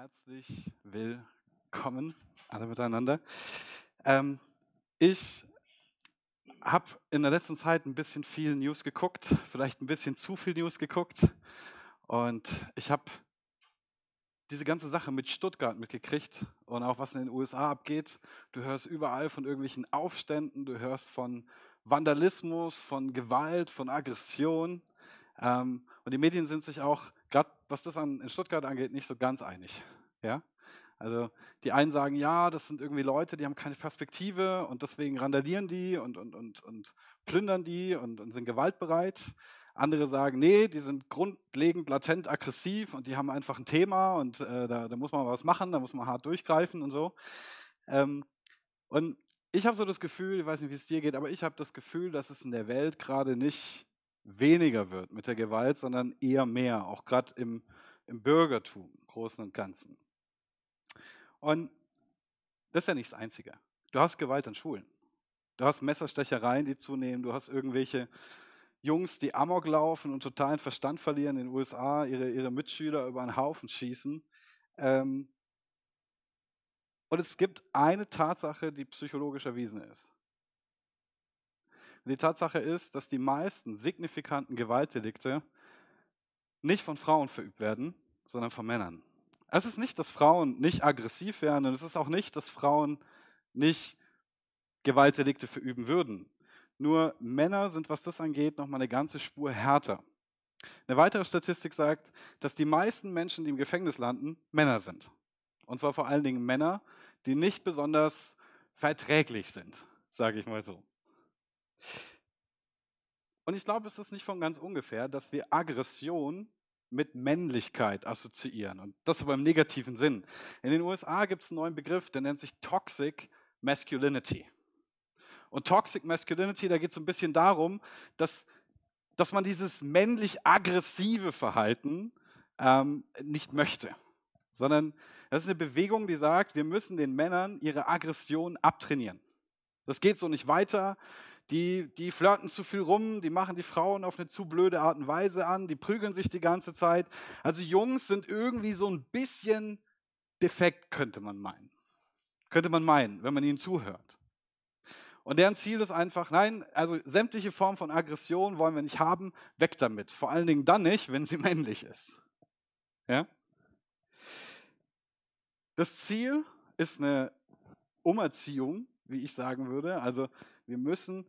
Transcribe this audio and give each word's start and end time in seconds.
Herzlich 0.00 0.72
willkommen 0.84 2.14
alle 2.46 2.68
miteinander. 2.68 3.18
Ähm, 4.04 4.38
ich 5.00 5.44
habe 6.60 6.86
in 7.10 7.22
der 7.22 7.32
letzten 7.32 7.56
Zeit 7.56 7.84
ein 7.84 7.96
bisschen 7.96 8.22
viel 8.22 8.54
News 8.54 8.84
geguckt, 8.84 9.34
vielleicht 9.50 9.82
ein 9.82 9.86
bisschen 9.86 10.16
zu 10.16 10.36
viel 10.36 10.54
News 10.54 10.78
geguckt. 10.78 11.26
Und 12.06 12.64
ich 12.76 12.92
habe 12.92 13.02
diese 14.52 14.64
ganze 14.64 14.88
Sache 14.88 15.10
mit 15.10 15.28
Stuttgart 15.28 15.76
mitgekriegt 15.76 16.46
und 16.64 16.84
auch 16.84 17.00
was 17.00 17.16
in 17.16 17.22
den 17.22 17.30
USA 17.30 17.68
abgeht. 17.68 18.20
Du 18.52 18.60
hörst 18.60 18.86
überall 18.86 19.28
von 19.28 19.46
irgendwelchen 19.46 19.92
Aufständen, 19.92 20.64
du 20.64 20.78
hörst 20.78 21.10
von 21.10 21.44
Vandalismus, 21.82 22.78
von 22.78 23.12
Gewalt, 23.12 23.68
von 23.68 23.88
Aggression. 23.88 24.80
Ähm, 25.40 25.84
und 26.04 26.12
die 26.12 26.18
Medien 26.18 26.46
sind 26.46 26.62
sich 26.62 26.80
auch, 26.80 27.10
gerade 27.30 27.50
was 27.68 27.82
das 27.82 27.96
an, 27.96 28.20
in 28.20 28.28
Stuttgart 28.28 28.64
angeht, 28.64 28.92
nicht 28.92 29.06
so 29.06 29.16
ganz 29.16 29.42
einig. 29.42 29.82
Ja? 30.22 30.42
Also 30.98 31.30
die 31.62 31.72
einen 31.72 31.92
sagen, 31.92 32.16
ja, 32.16 32.50
das 32.50 32.66
sind 32.66 32.80
irgendwie 32.80 33.02
Leute, 33.02 33.36
die 33.36 33.44
haben 33.44 33.54
keine 33.54 33.76
Perspektive 33.76 34.66
und 34.66 34.82
deswegen 34.82 35.18
randalieren 35.18 35.68
die 35.68 35.96
und, 35.96 36.16
und, 36.16 36.34
und, 36.34 36.62
und 36.64 36.92
plündern 37.24 37.62
die 37.62 37.94
und, 37.94 38.20
und 38.20 38.32
sind 38.32 38.44
gewaltbereit. 38.44 39.34
Andere 39.74 40.08
sagen, 40.08 40.40
nee, 40.40 40.66
die 40.66 40.80
sind 40.80 41.08
grundlegend 41.08 41.88
latent 41.88 42.26
aggressiv 42.26 42.94
und 42.94 43.06
die 43.06 43.16
haben 43.16 43.30
einfach 43.30 43.60
ein 43.60 43.64
Thema 43.64 44.16
und 44.16 44.40
äh, 44.40 44.66
da, 44.66 44.88
da, 44.88 44.96
muss 44.96 45.12
man 45.12 45.24
was 45.24 45.44
machen, 45.44 45.70
da 45.70 45.78
muss 45.78 45.94
man 45.94 46.06
hart 46.06 46.26
durchgreifen 46.26 46.82
und 46.82 46.90
so. 46.90 47.14
Ähm, 47.86 48.24
und 48.88 49.16
ich 49.52 49.66
habe 49.66 49.76
so 49.76 49.84
das 49.84 50.00
Gefühl, 50.00 50.40
ich 50.40 50.46
weiß 50.46 50.60
nicht, 50.60 50.70
wie 50.70 50.74
es 50.74 50.86
dir 50.86 51.00
geht, 51.00 51.14
aber 51.14 51.30
ich 51.30 51.44
habe 51.44 51.54
das 51.56 51.72
Gefühl, 51.72 52.10
dass 52.10 52.28
es 52.28 52.42
in 52.42 52.50
der 52.50 52.66
Welt 52.66 52.98
gerade 52.98 53.36
nicht 53.36 53.86
weniger 54.36 54.90
wird 54.90 55.12
mit 55.12 55.26
der 55.26 55.34
Gewalt, 55.34 55.78
sondern 55.78 56.14
eher 56.20 56.46
mehr, 56.46 56.86
auch 56.86 57.04
gerade 57.04 57.32
im, 57.36 57.62
im 58.06 58.22
Bürgertum, 58.22 58.90
im 59.00 59.06
Großen 59.06 59.42
und 59.44 59.54
Ganzen. 59.54 59.96
Und 61.40 61.70
das 62.72 62.84
ist 62.84 62.88
ja 62.88 62.94
nicht 62.94 63.12
das 63.12 63.18
Einzige. 63.18 63.52
Du 63.92 64.00
hast 64.00 64.18
Gewalt 64.18 64.46
an 64.46 64.54
Schulen. 64.54 64.84
Du 65.56 65.64
hast 65.64 65.82
Messerstechereien, 65.82 66.66
die 66.66 66.76
zunehmen. 66.76 67.22
Du 67.22 67.32
hast 67.32 67.48
irgendwelche 67.48 68.08
Jungs, 68.82 69.18
die 69.18 69.34
Amok 69.34 69.66
laufen 69.66 70.12
und 70.12 70.22
totalen 70.22 70.58
Verstand 70.58 71.00
verlieren 71.00 71.36
in 71.36 71.46
den 71.46 71.54
USA, 71.54 72.04
ihre, 72.04 72.30
ihre 72.30 72.50
Mitschüler 72.50 73.06
über 73.06 73.22
einen 73.22 73.36
Haufen 73.36 73.68
schießen. 73.68 74.22
Ähm 74.76 75.28
und 77.08 77.18
es 77.20 77.36
gibt 77.36 77.64
eine 77.72 78.08
Tatsache, 78.08 78.70
die 78.70 78.84
psychologisch 78.84 79.46
erwiesen 79.46 79.80
ist. 79.80 80.12
Die 82.08 82.16
Tatsache 82.16 82.58
ist, 82.58 82.94
dass 82.94 83.06
die 83.06 83.18
meisten 83.18 83.76
signifikanten 83.76 84.56
Gewaltdelikte 84.56 85.42
nicht 86.62 86.82
von 86.82 86.96
Frauen 86.96 87.28
verübt 87.28 87.60
werden, 87.60 87.94
sondern 88.24 88.50
von 88.50 88.64
Männern. 88.64 89.02
Es 89.48 89.66
ist 89.66 89.78
nicht, 89.78 89.98
dass 89.98 90.10
Frauen 90.10 90.58
nicht 90.58 90.82
aggressiv 90.84 91.42
werden 91.42 91.66
und 91.66 91.74
es 91.74 91.82
ist 91.82 91.96
auch 91.96 92.08
nicht, 92.08 92.34
dass 92.34 92.48
Frauen 92.48 92.98
nicht 93.52 93.96
Gewaltdelikte 94.84 95.46
verüben 95.46 95.86
würden. 95.86 96.28
Nur 96.78 97.14
Männer 97.18 97.68
sind, 97.70 97.90
was 97.90 98.02
das 98.02 98.20
angeht, 98.20 98.56
nochmal 98.56 98.78
eine 98.78 98.88
ganze 98.88 99.18
Spur 99.18 99.50
härter. 99.50 100.02
Eine 100.86 100.96
weitere 100.96 101.24
Statistik 101.24 101.74
sagt, 101.74 102.10
dass 102.40 102.54
die 102.54 102.64
meisten 102.64 103.12
Menschen, 103.12 103.44
die 103.44 103.50
im 103.50 103.56
Gefängnis 103.56 103.98
landen, 103.98 104.38
Männer 104.50 104.80
sind. 104.80 105.10
Und 105.66 105.78
zwar 105.78 105.92
vor 105.92 106.08
allen 106.08 106.24
Dingen 106.24 106.44
Männer, 106.44 106.80
die 107.26 107.34
nicht 107.34 107.64
besonders 107.64 108.36
verträglich 108.74 109.50
sind, 109.50 109.84
sage 110.08 110.38
ich 110.38 110.46
mal 110.46 110.62
so. 110.62 110.82
Und 113.44 113.54
ich 113.54 113.64
glaube, 113.64 113.86
es 113.86 113.98
ist 113.98 114.12
nicht 114.12 114.24
von 114.24 114.40
ganz 114.40 114.58
ungefähr, 114.58 115.08
dass 115.08 115.32
wir 115.32 115.46
Aggression 115.50 116.48
mit 116.90 117.14
Männlichkeit 117.14 118.06
assoziieren. 118.06 118.80
Und 118.80 118.94
das 119.04 119.22
aber 119.22 119.34
im 119.34 119.42
negativen 119.42 119.96
Sinn. 119.96 120.24
In 120.62 120.70
den 120.70 120.82
USA 120.82 121.26
gibt 121.26 121.42
es 121.42 121.50
einen 121.50 121.56
neuen 121.56 121.74
Begriff, 121.74 122.10
der 122.10 122.20
nennt 122.20 122.40
sich 122.40 122.54
Toxic 122.60 123.28
Masculinity. 123.60 124.46
Und 125.50 125.66
Toxic 125.66 126.04
Masculinity, 126.04 126.68
da 126.68 126.78
geht 126.78 126.90
es 126.90 126.96
ein 126.96 127.06
bisschen 127.06 127.32
darum, 127.32 127.80
dass, 128.16 128.44
dass 129.16 129.32
man 129.32 129.44
dieses 129.44 129.80
männlich-aggressive 129.80 131.32
Verhalten 131.32 132.12
ähm, 132.58 133.04
nicht 133.22 133.52
möchte. 133.52 133.94
Sondern 134.52 134.92
das 135.30 135.44
ist 135.44 135.48
eine 135.48 135.54
Bewegung, 135.54 136.06
die 136.06 136.16
sagt, 136.16 136.54
wir 136.54 136.64
müssen 136.64 136.96
den 136.96 137.14
Männern 137.14 137.58
ihre 137.60 137.88
Aggression 137.88 138.56
abtrainieren. 138.58 139.20
Das 139.86 140.00
geht 140.00 140.18
so 140.18 140.28
nicht 140.28 140.46
weiter 140.46 140.98
die, 141.50 141.88
die 141.96 142.10
flirten 142.10 142.48
zu 142.48 142.62
viel 142.62 142.80
rum, 142.80 143.22
die 143.22 143.30
machen 143.30 143.56
die 143.56 143.62
Frauen 143.62 144.04
auf 144.04 144.18
eine 144.18 144.28
zu 144.28 144.44
blöde 144.44 144.80
Art 144.80 144.98
und 144.98 145.06
Weise 145.06 145.46
an, 145.46 145.66
die 145.66 145.76
prügeln 145.76 146.12
sich 146.12 146.28
die 146.28 146.40
ganze 146.40 146.74
Zeit. 146.74 147.06
Also 147.42 147.62
Jungs 147.62 148.06
sind 148.06 148.28
irgendwie 148.28 148.74
so 148.74 148.88
ein 148.88 149.02
bisschen 149.04 149.78
defekt, 150.42 150.90
könnte 150.90 151.20
man 151.20 151.38
meinen. 151.38 151.70
Könnte 152.50 152.68
man 152.68 152.82
meinen, 152.82 153.22
wenn 153.22 153.34
man 153.34 153.44
ihnen 153.44 153.58
zuhört. 153.58 154.18
Und 155.24 155.38
deren 155.38 155.56
Ziel 155.56 155.80
ist 155.80 155.90
einfach, 155.90 156.30
nein, 156.30 156.64
also 156.72 156.98
sämtliche 157.04 157.52
Formen 157.52 157.76
von 157.76 157.90
Aggression 157.90 158.56
wollen 158.56 158.74
wir 158.74 158.82
nicht 158.82 158.98
haben, 158.98 159.32
weg 159.58 159.76
damit. 159.76 160.10
Vor 160.10 160.30
allen 160.30 160.46
Dingen 160.46 160.64
dann 160.64 160.82
nicht, 160.82 161.12
wenn 161.12 161.26
sie 161.26 161.36
männlich 161.38 161.84
ist. 161.84 162.18
Ja? 163.06 163.26
Das 165.76 165.96
Ziel 165.96 166.44
ist 166.76 166.98
eine 166.98 167.32
Umerziehung, 168.02 168.86
wie 169.04 169.22
ich 169.22 169.34
sagen 169.34 169.68
würde. 169.68 170.00
Also 170.00 170.28
wir 170.66 170.78
müssen 170.78 171.26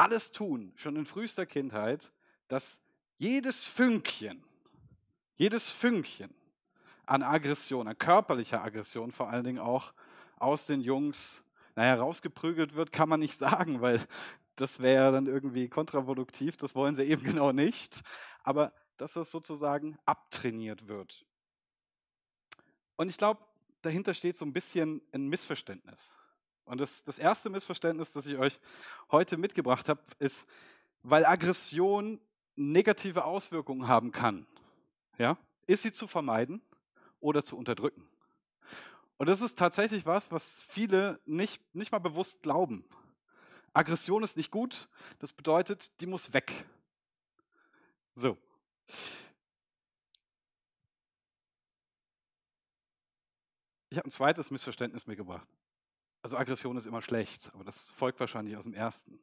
alles 0.00 0.32
tun, 0.32 0.72
schon 0.76 0.96
in 0.96 1.04
frühester 1.04 1.44
Kindheit, 1.44 2.10
dass 2.48 2.80
jedes 3.18 3.66
Fünkchen, 3.66 4.42
jedes 5.36 5.68
Fünkchen 5.68 6.34
an 7.04 7.22
Aggression, 7.22 7.86
an 7.86 7.98
körperlicher 7.98 8.64
Aggression 8.64 9.12
vor 9.12 9.28
allen 9.28 9.44
Dingen 9.44 9.58
auch 9.58 9.92
aus 10.38 10.64
den 10.64 10.80
Jungs, 10.80 11.42
naja, 11.76 11.96
rausgeprügelt 11.96 12.74
wird, 12.74 12.92
kann 12.92 13.10
man 13.10 13.20
nicht 13.20 13.38
sagen, 13.38 13.82
weil 13.82 14.00
das 14.56 14.80
wäre 14.80 15.12
dann 15.12 15.26
irgendwie 15.26 15.68
kontraproduktiv, 15.68 16.56
das 16.56 16.74
wollen 16.74 16.94
sie 16.94 17.02
eben 17.02 17.22
genau 17.24 17.52
nicht, 17.52 18.02
aber 18.42 18.72
dass 18.96 19.12
das 19.12 19.30
sozusagen 19.30 19.98
abtrainiert 20.06 20.88
wird. 20.88 21.26
Und 22.96 23.10
ich 23.10 23.18
glaube, 23.18 23.42
dahinter 23.82 24.14
steht 24.14 24.38
so 24.38 24.46
ein 24.46 24.54
bisschen 24.54 25.02
ein 25.12 25.28
Missverständnis. 25.28 26.14
Und 26.70 26.78
das, 26.78 27.02
das 27.02 27.18
erste 27.18 27.50
Missverständnis, 27.50 28.12
das 28.12 28.26
ich 28.26 28.38
euch 28.38 28.60
heute 29.10 29.36
mitgebracht 29.36 29.88
habe, 29.88 30.00
ist, 30.20 30.46
weil 31.02 31.26
Aggression 31.26 32.20
negative 32.54 33.24
Auswirkungen 33.24 33.88
haben 33.88 34.12
kann, 34.12 34.46
ja, 35.18 35.36
ist 35.66 35.82
sie 35.82 35.92
zu 35.92 36.06
vermeiden 36.06 36.62
oder 37.18 37.42
zu 37.42 37.56
unterdrücken. 37.56 38.08
Und 39.16 39.26
das 39.26 39.40
ist 39.40 39.58
tatsächlich 39.58 40.06
was, 40.06 40.30
was 40.30 40.44
viele 40.68 41.18
nicht, 41.24 41.60
nicht 41.74 41.90
mal 41.90 41.98
bewusst 41.98 42.40
glauben. 42.40 42.84
Aggression 43.72 44.22
ist 44.22 44.36
nicht 44.36 44.52
gut, 44.52 44.88
das 45.18 45.32
bedeutet, 45.32 46.00
die 46.00 46.06
muss 46.06 46.32
weg. 46.32 46.52
So. 48.14 48.38
Ich 53.88 53.98
habe 53.98 54.06
ein 54.06 54.12
zweites 54.12 54.52
Missverständnis 54.52 55.08
mitgebracht. 55.08 55.48
Also 56.22 56.36
Aggression 56.36 56.76
ist 56.76 56.86
immer 56.86 57.02
schlecht, 57.02 57.50
aber 57.54 57.64
das 57.64 57.90
folgt 57.90 58.20
wahrscheinlich 58.20 58.56
aus 58.56 58.64
dem 58.64 58.74
ersten. 58.74 59.18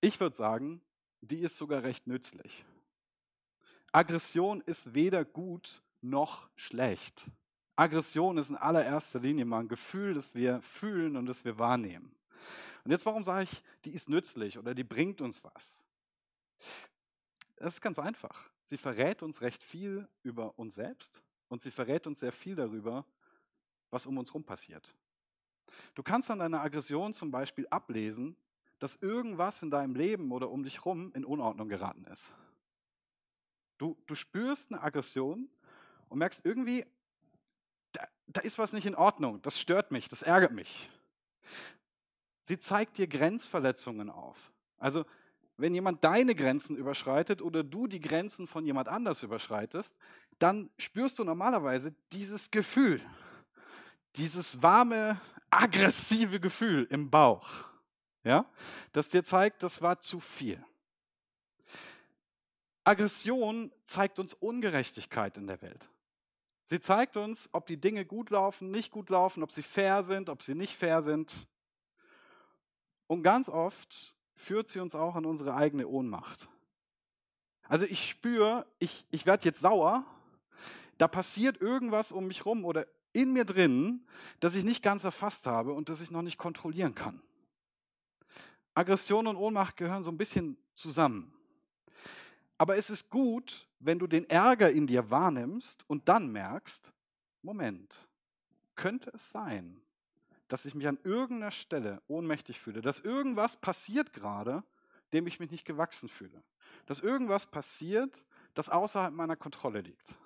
Ich 0.00 0.18
würde 0.20 0.36
sagen, 0.36 0.80
die 1.20 1.38
ist 1.38 1.56
sogar 1.56 1.82
recht 1.82 2.06
nützlich. 2.06 2.64
Aggression 3.92 4.60
ist 4.60 4.94
weder 4.94 5.24
gut 5.24 5.82
noch 6.02 6.50
schlecht. 6.56 7.30
Aggression 7.76 8.38
ist 8.38 8.50
in 8.50 8.56
allererster 8.56 9.20
Linie 9.20 9.44
mal 9.44 9.60
ein 9.60 9.68
Gefühl, 9.68 10.14
das 10.14 10.34
wir 10.34 10.60
fühlen 10.62 11.16
und 11.16 11.26
das 11.26 11.44
wir 11.44 11.58
wahrnehmen. 11.58 12.14
Und 12.84 12.90
jetzt, 12.90 13.06
warum 13.06 13.24
sage 13.24 13.44
ich, 13.44 13.62
die 13.84 13.94
ist 13.94 14.08
nützlich 14.08 14.58
oder 14.58 14.74
die 14.74 14.84
bringt 14.84 15.20
uns 15.20 15.42
was? 15.42 15.84
Das 17.56 17.74
ist 17.74 17.80
ganz 17.80 17.98
einfach. 17.98 18.50
Sie 18.64 18.76
verrät 18.76 19.22
uns 19.22 19.40
recht 19.40 19.62
viel 19.62 20.08
über 20.22 20.58
uns 20.58 20.74
selbst 20.74 21.22
und 21.48 21.62
sie 21.62 21.70
verrät 21.70 22.06
uns 22.06 22.20
sehr 22.20 22.32
viel 22.32 22.56
darüber, 22.56 23.06
was 23.90 24.06
um 24.06 24.18
uns 24.18 24.30
herum 24.30 24.44
passiert. 24.44 24.94
Du 25.94 26.02
kannst 26.02 26.30
an 26.30 26.38
deiner 26.38 26.60
Aggression 26.60 27.12
zum 27.12 27.30
Beispiel 27.30 27.66
ablesen, 27.68 28.36
dass 28.78 28.96
irgendwas 28.96 29.62
in 29.62 29.70
deinem 29.70 29.94
Leben 29.94 30.32
oder 30.32 30.50
um 30.50 30.62
dich 30.62 30.78
herum 30.78 31.12
in 31.14 31.24
Unordnung 31.24 31.68
geraten 31.68 32.04
ist. 32.12 32.32
Du, 33.78 33.96
du 34.06 34.14
spürst 34.14 34.72
eine 34.72 34.82
Aggression 34.82 35.48
und 36.08 36.18
merkst 36.18 36.44
irgendwie, 36.44 36.84
da, 37.92 38.06
da 38.26 38.40
ist 38.40 38.58
was 38.58 38.72
nicht 38.72 38.86
in 38.86 38.94
Ordnung, 38.94 39.42
das 39.42 39.60
stört 39.60 39.90
mich, 39.90 40.08
das 40.08 40.22
ärgert 40.22 40.52
mich. 40.52 40.90
Sie 42.42 42.58
zeigt 42.58 42.98
dir 42.98 43.06
Grenzverletzungen 43.06 44.10
auf. 44.10 44.52
Also 44.78 45.04
wenn 45.56 45.74
jemand 45.74 46.02
deine 46.02 46.34
Grenzen 46.34 46.76
überschreitet 46.76 47.40
oder 47.40 47.62
du 47.62 47.86
die 47.86 48.00
Grenzen 48.00 48.46
von 48.46 48.66
jemand 48.66 48.88
anders 48.88 49.22
überschreitest, 49.22 49.96
dann 50.38 50.70
spürst 50.78 51.18
du 51.18 51.24
normalerweise 51.24 51.94
dieses 52.12 52.50
Gefühl, 52.50 53.00
dieses 54.16 54.62
warme, 54.62 55.20
aggressive 55.62 56.40
Gefühl 56.40 56.86
im 56.90 57.10
Bauch, 57.10 57.64
ja, 58.22 58.46
das 58.92 59.10
dir 59.10 59.24
zeigt, 59.24 59.62
das 59.62 59.82
war 59.82 60.00
zu 60.00 60.20
viel. 60.20 60.64
Aggression 62.84 63.72
zeigt 63.86 64.18
uns 64.18 64.34
Ungerechtigkeit 64.34 65.36
in 65.36 65.46
der 65.46 65.62
Welt. 65.62 65.88
Sie 66.64 66.80
zeigt 66.80 67.16
uns, 67.16 67.48
ob 67.52 67.66
die 67.66 67.78
Dinge 67.78 68.04
gut 68.04 68.30
laufen, 68.30 68.70
nicht 68.70 68.90
gut 68.90 69.10
laufen, 69.10 69.42
ob 69.42 69.52
sie 69.52 69.62
fair 69.62 70.02
sind, 70.02 70.28
ob 70.28 70.42
sie 70.42 70.54
nicht 70.54 70.76
fair 70.76 71.02
sind. 71.02 71.46
Und 73.06 73.22
ganz 73.22 73.48
oft 73.48 74.14
führt 74.34 74.68
sie 74.68 74.80
uns 74.80 74.94
auch 74.94 75.14
an 75.14 75.26
unsere 75.26 75.54
eigene 75.54 75.86
Ohnmacht. 75.86 76.48
Also 77.68 77.86
ich 77.86 78.08
spüre, 78.08 78.66
ich, 78.78 79.06
ich 79.10 79.26
werde 79.26 79.44
jetzt 79.44 79.60
sauer, 79.60 80.04
da 80.98 81.08
passiert 81.08 81.60
irgendwas 81.60 82.12
um 82.12 82.26
mich 82.26 82.44
rum 82.46 82.64
oder 82.64 82.86
in 83.14 83.32
mir 83.32 83.44
drin, 83.44 84.04
das 84.40 84.54
ich 84.54 84.64
nicht 84.64 84.82
ganz 84.82 85.04
erfasst 85.04 85.46
habe 85.46 85.72
und 85.72 85.88
das 85.88 86.02
ich 86.02 86.10
noch 86.10 86.22
nicht 86.22 86.36
kontrollieren 86.36 86.94
kann. 86.94 87.22
Aggression 88.74 89.26
und 89.26 89.36
Ohnmacht 89.36 89.76
gehören 89.76 90.04
so 90.04 90.10
ein 90.10 90.18
bisschen 90.18 90.58
zusammen. 90.74 91.32
Aber 92.58 92.76
es 92.76 92.90
ist 92.90 93.10
gut, 93.10 93.68
wenn 93.78 93.98
du 93.98 94.06
den 94.06 94.28
Ärger 94.28 94.70
in 94.70 94.86
dir 94.86 95.10
wahrnimmst 95.10 95.84
und 95.88 96.08
dann 96.08 96.30
merkst, 96.30 96.92
Moment, 97.42 98.08
könnte 98.74 99.10
es 99.14 99.30
sein, 99.30 99.80
dass 100.48 100.64
ich 100.64 100.74
mich 100.74 100.88
an 100.88 100.98
irgendeiner 101.04 101.50
Stelle 101.52 102.02
ohnmächtig 102.08 102.60
fühle, 102.60 102.82
dass 102.82 103.00
irgendwas 103.00 103.56
passiert 103.56 104.12
gerade, 104.12 104.62
dem 105.12 105.26
ich 105.26 105.38
mich 105.38 105.50
nicht 105.50 105.64
gewachsen 105.64 106.08
fühle, 106.08 106.42
dass 106.86 107.00
irgendwas 107.00 107.46
passiert, 107.46 108.24
das 108.54 108.68
außerhalb 108.68 109.14
meiner 109.14 109.36
Kontrolle 109.36 109.80
liegt. 109.80 110.16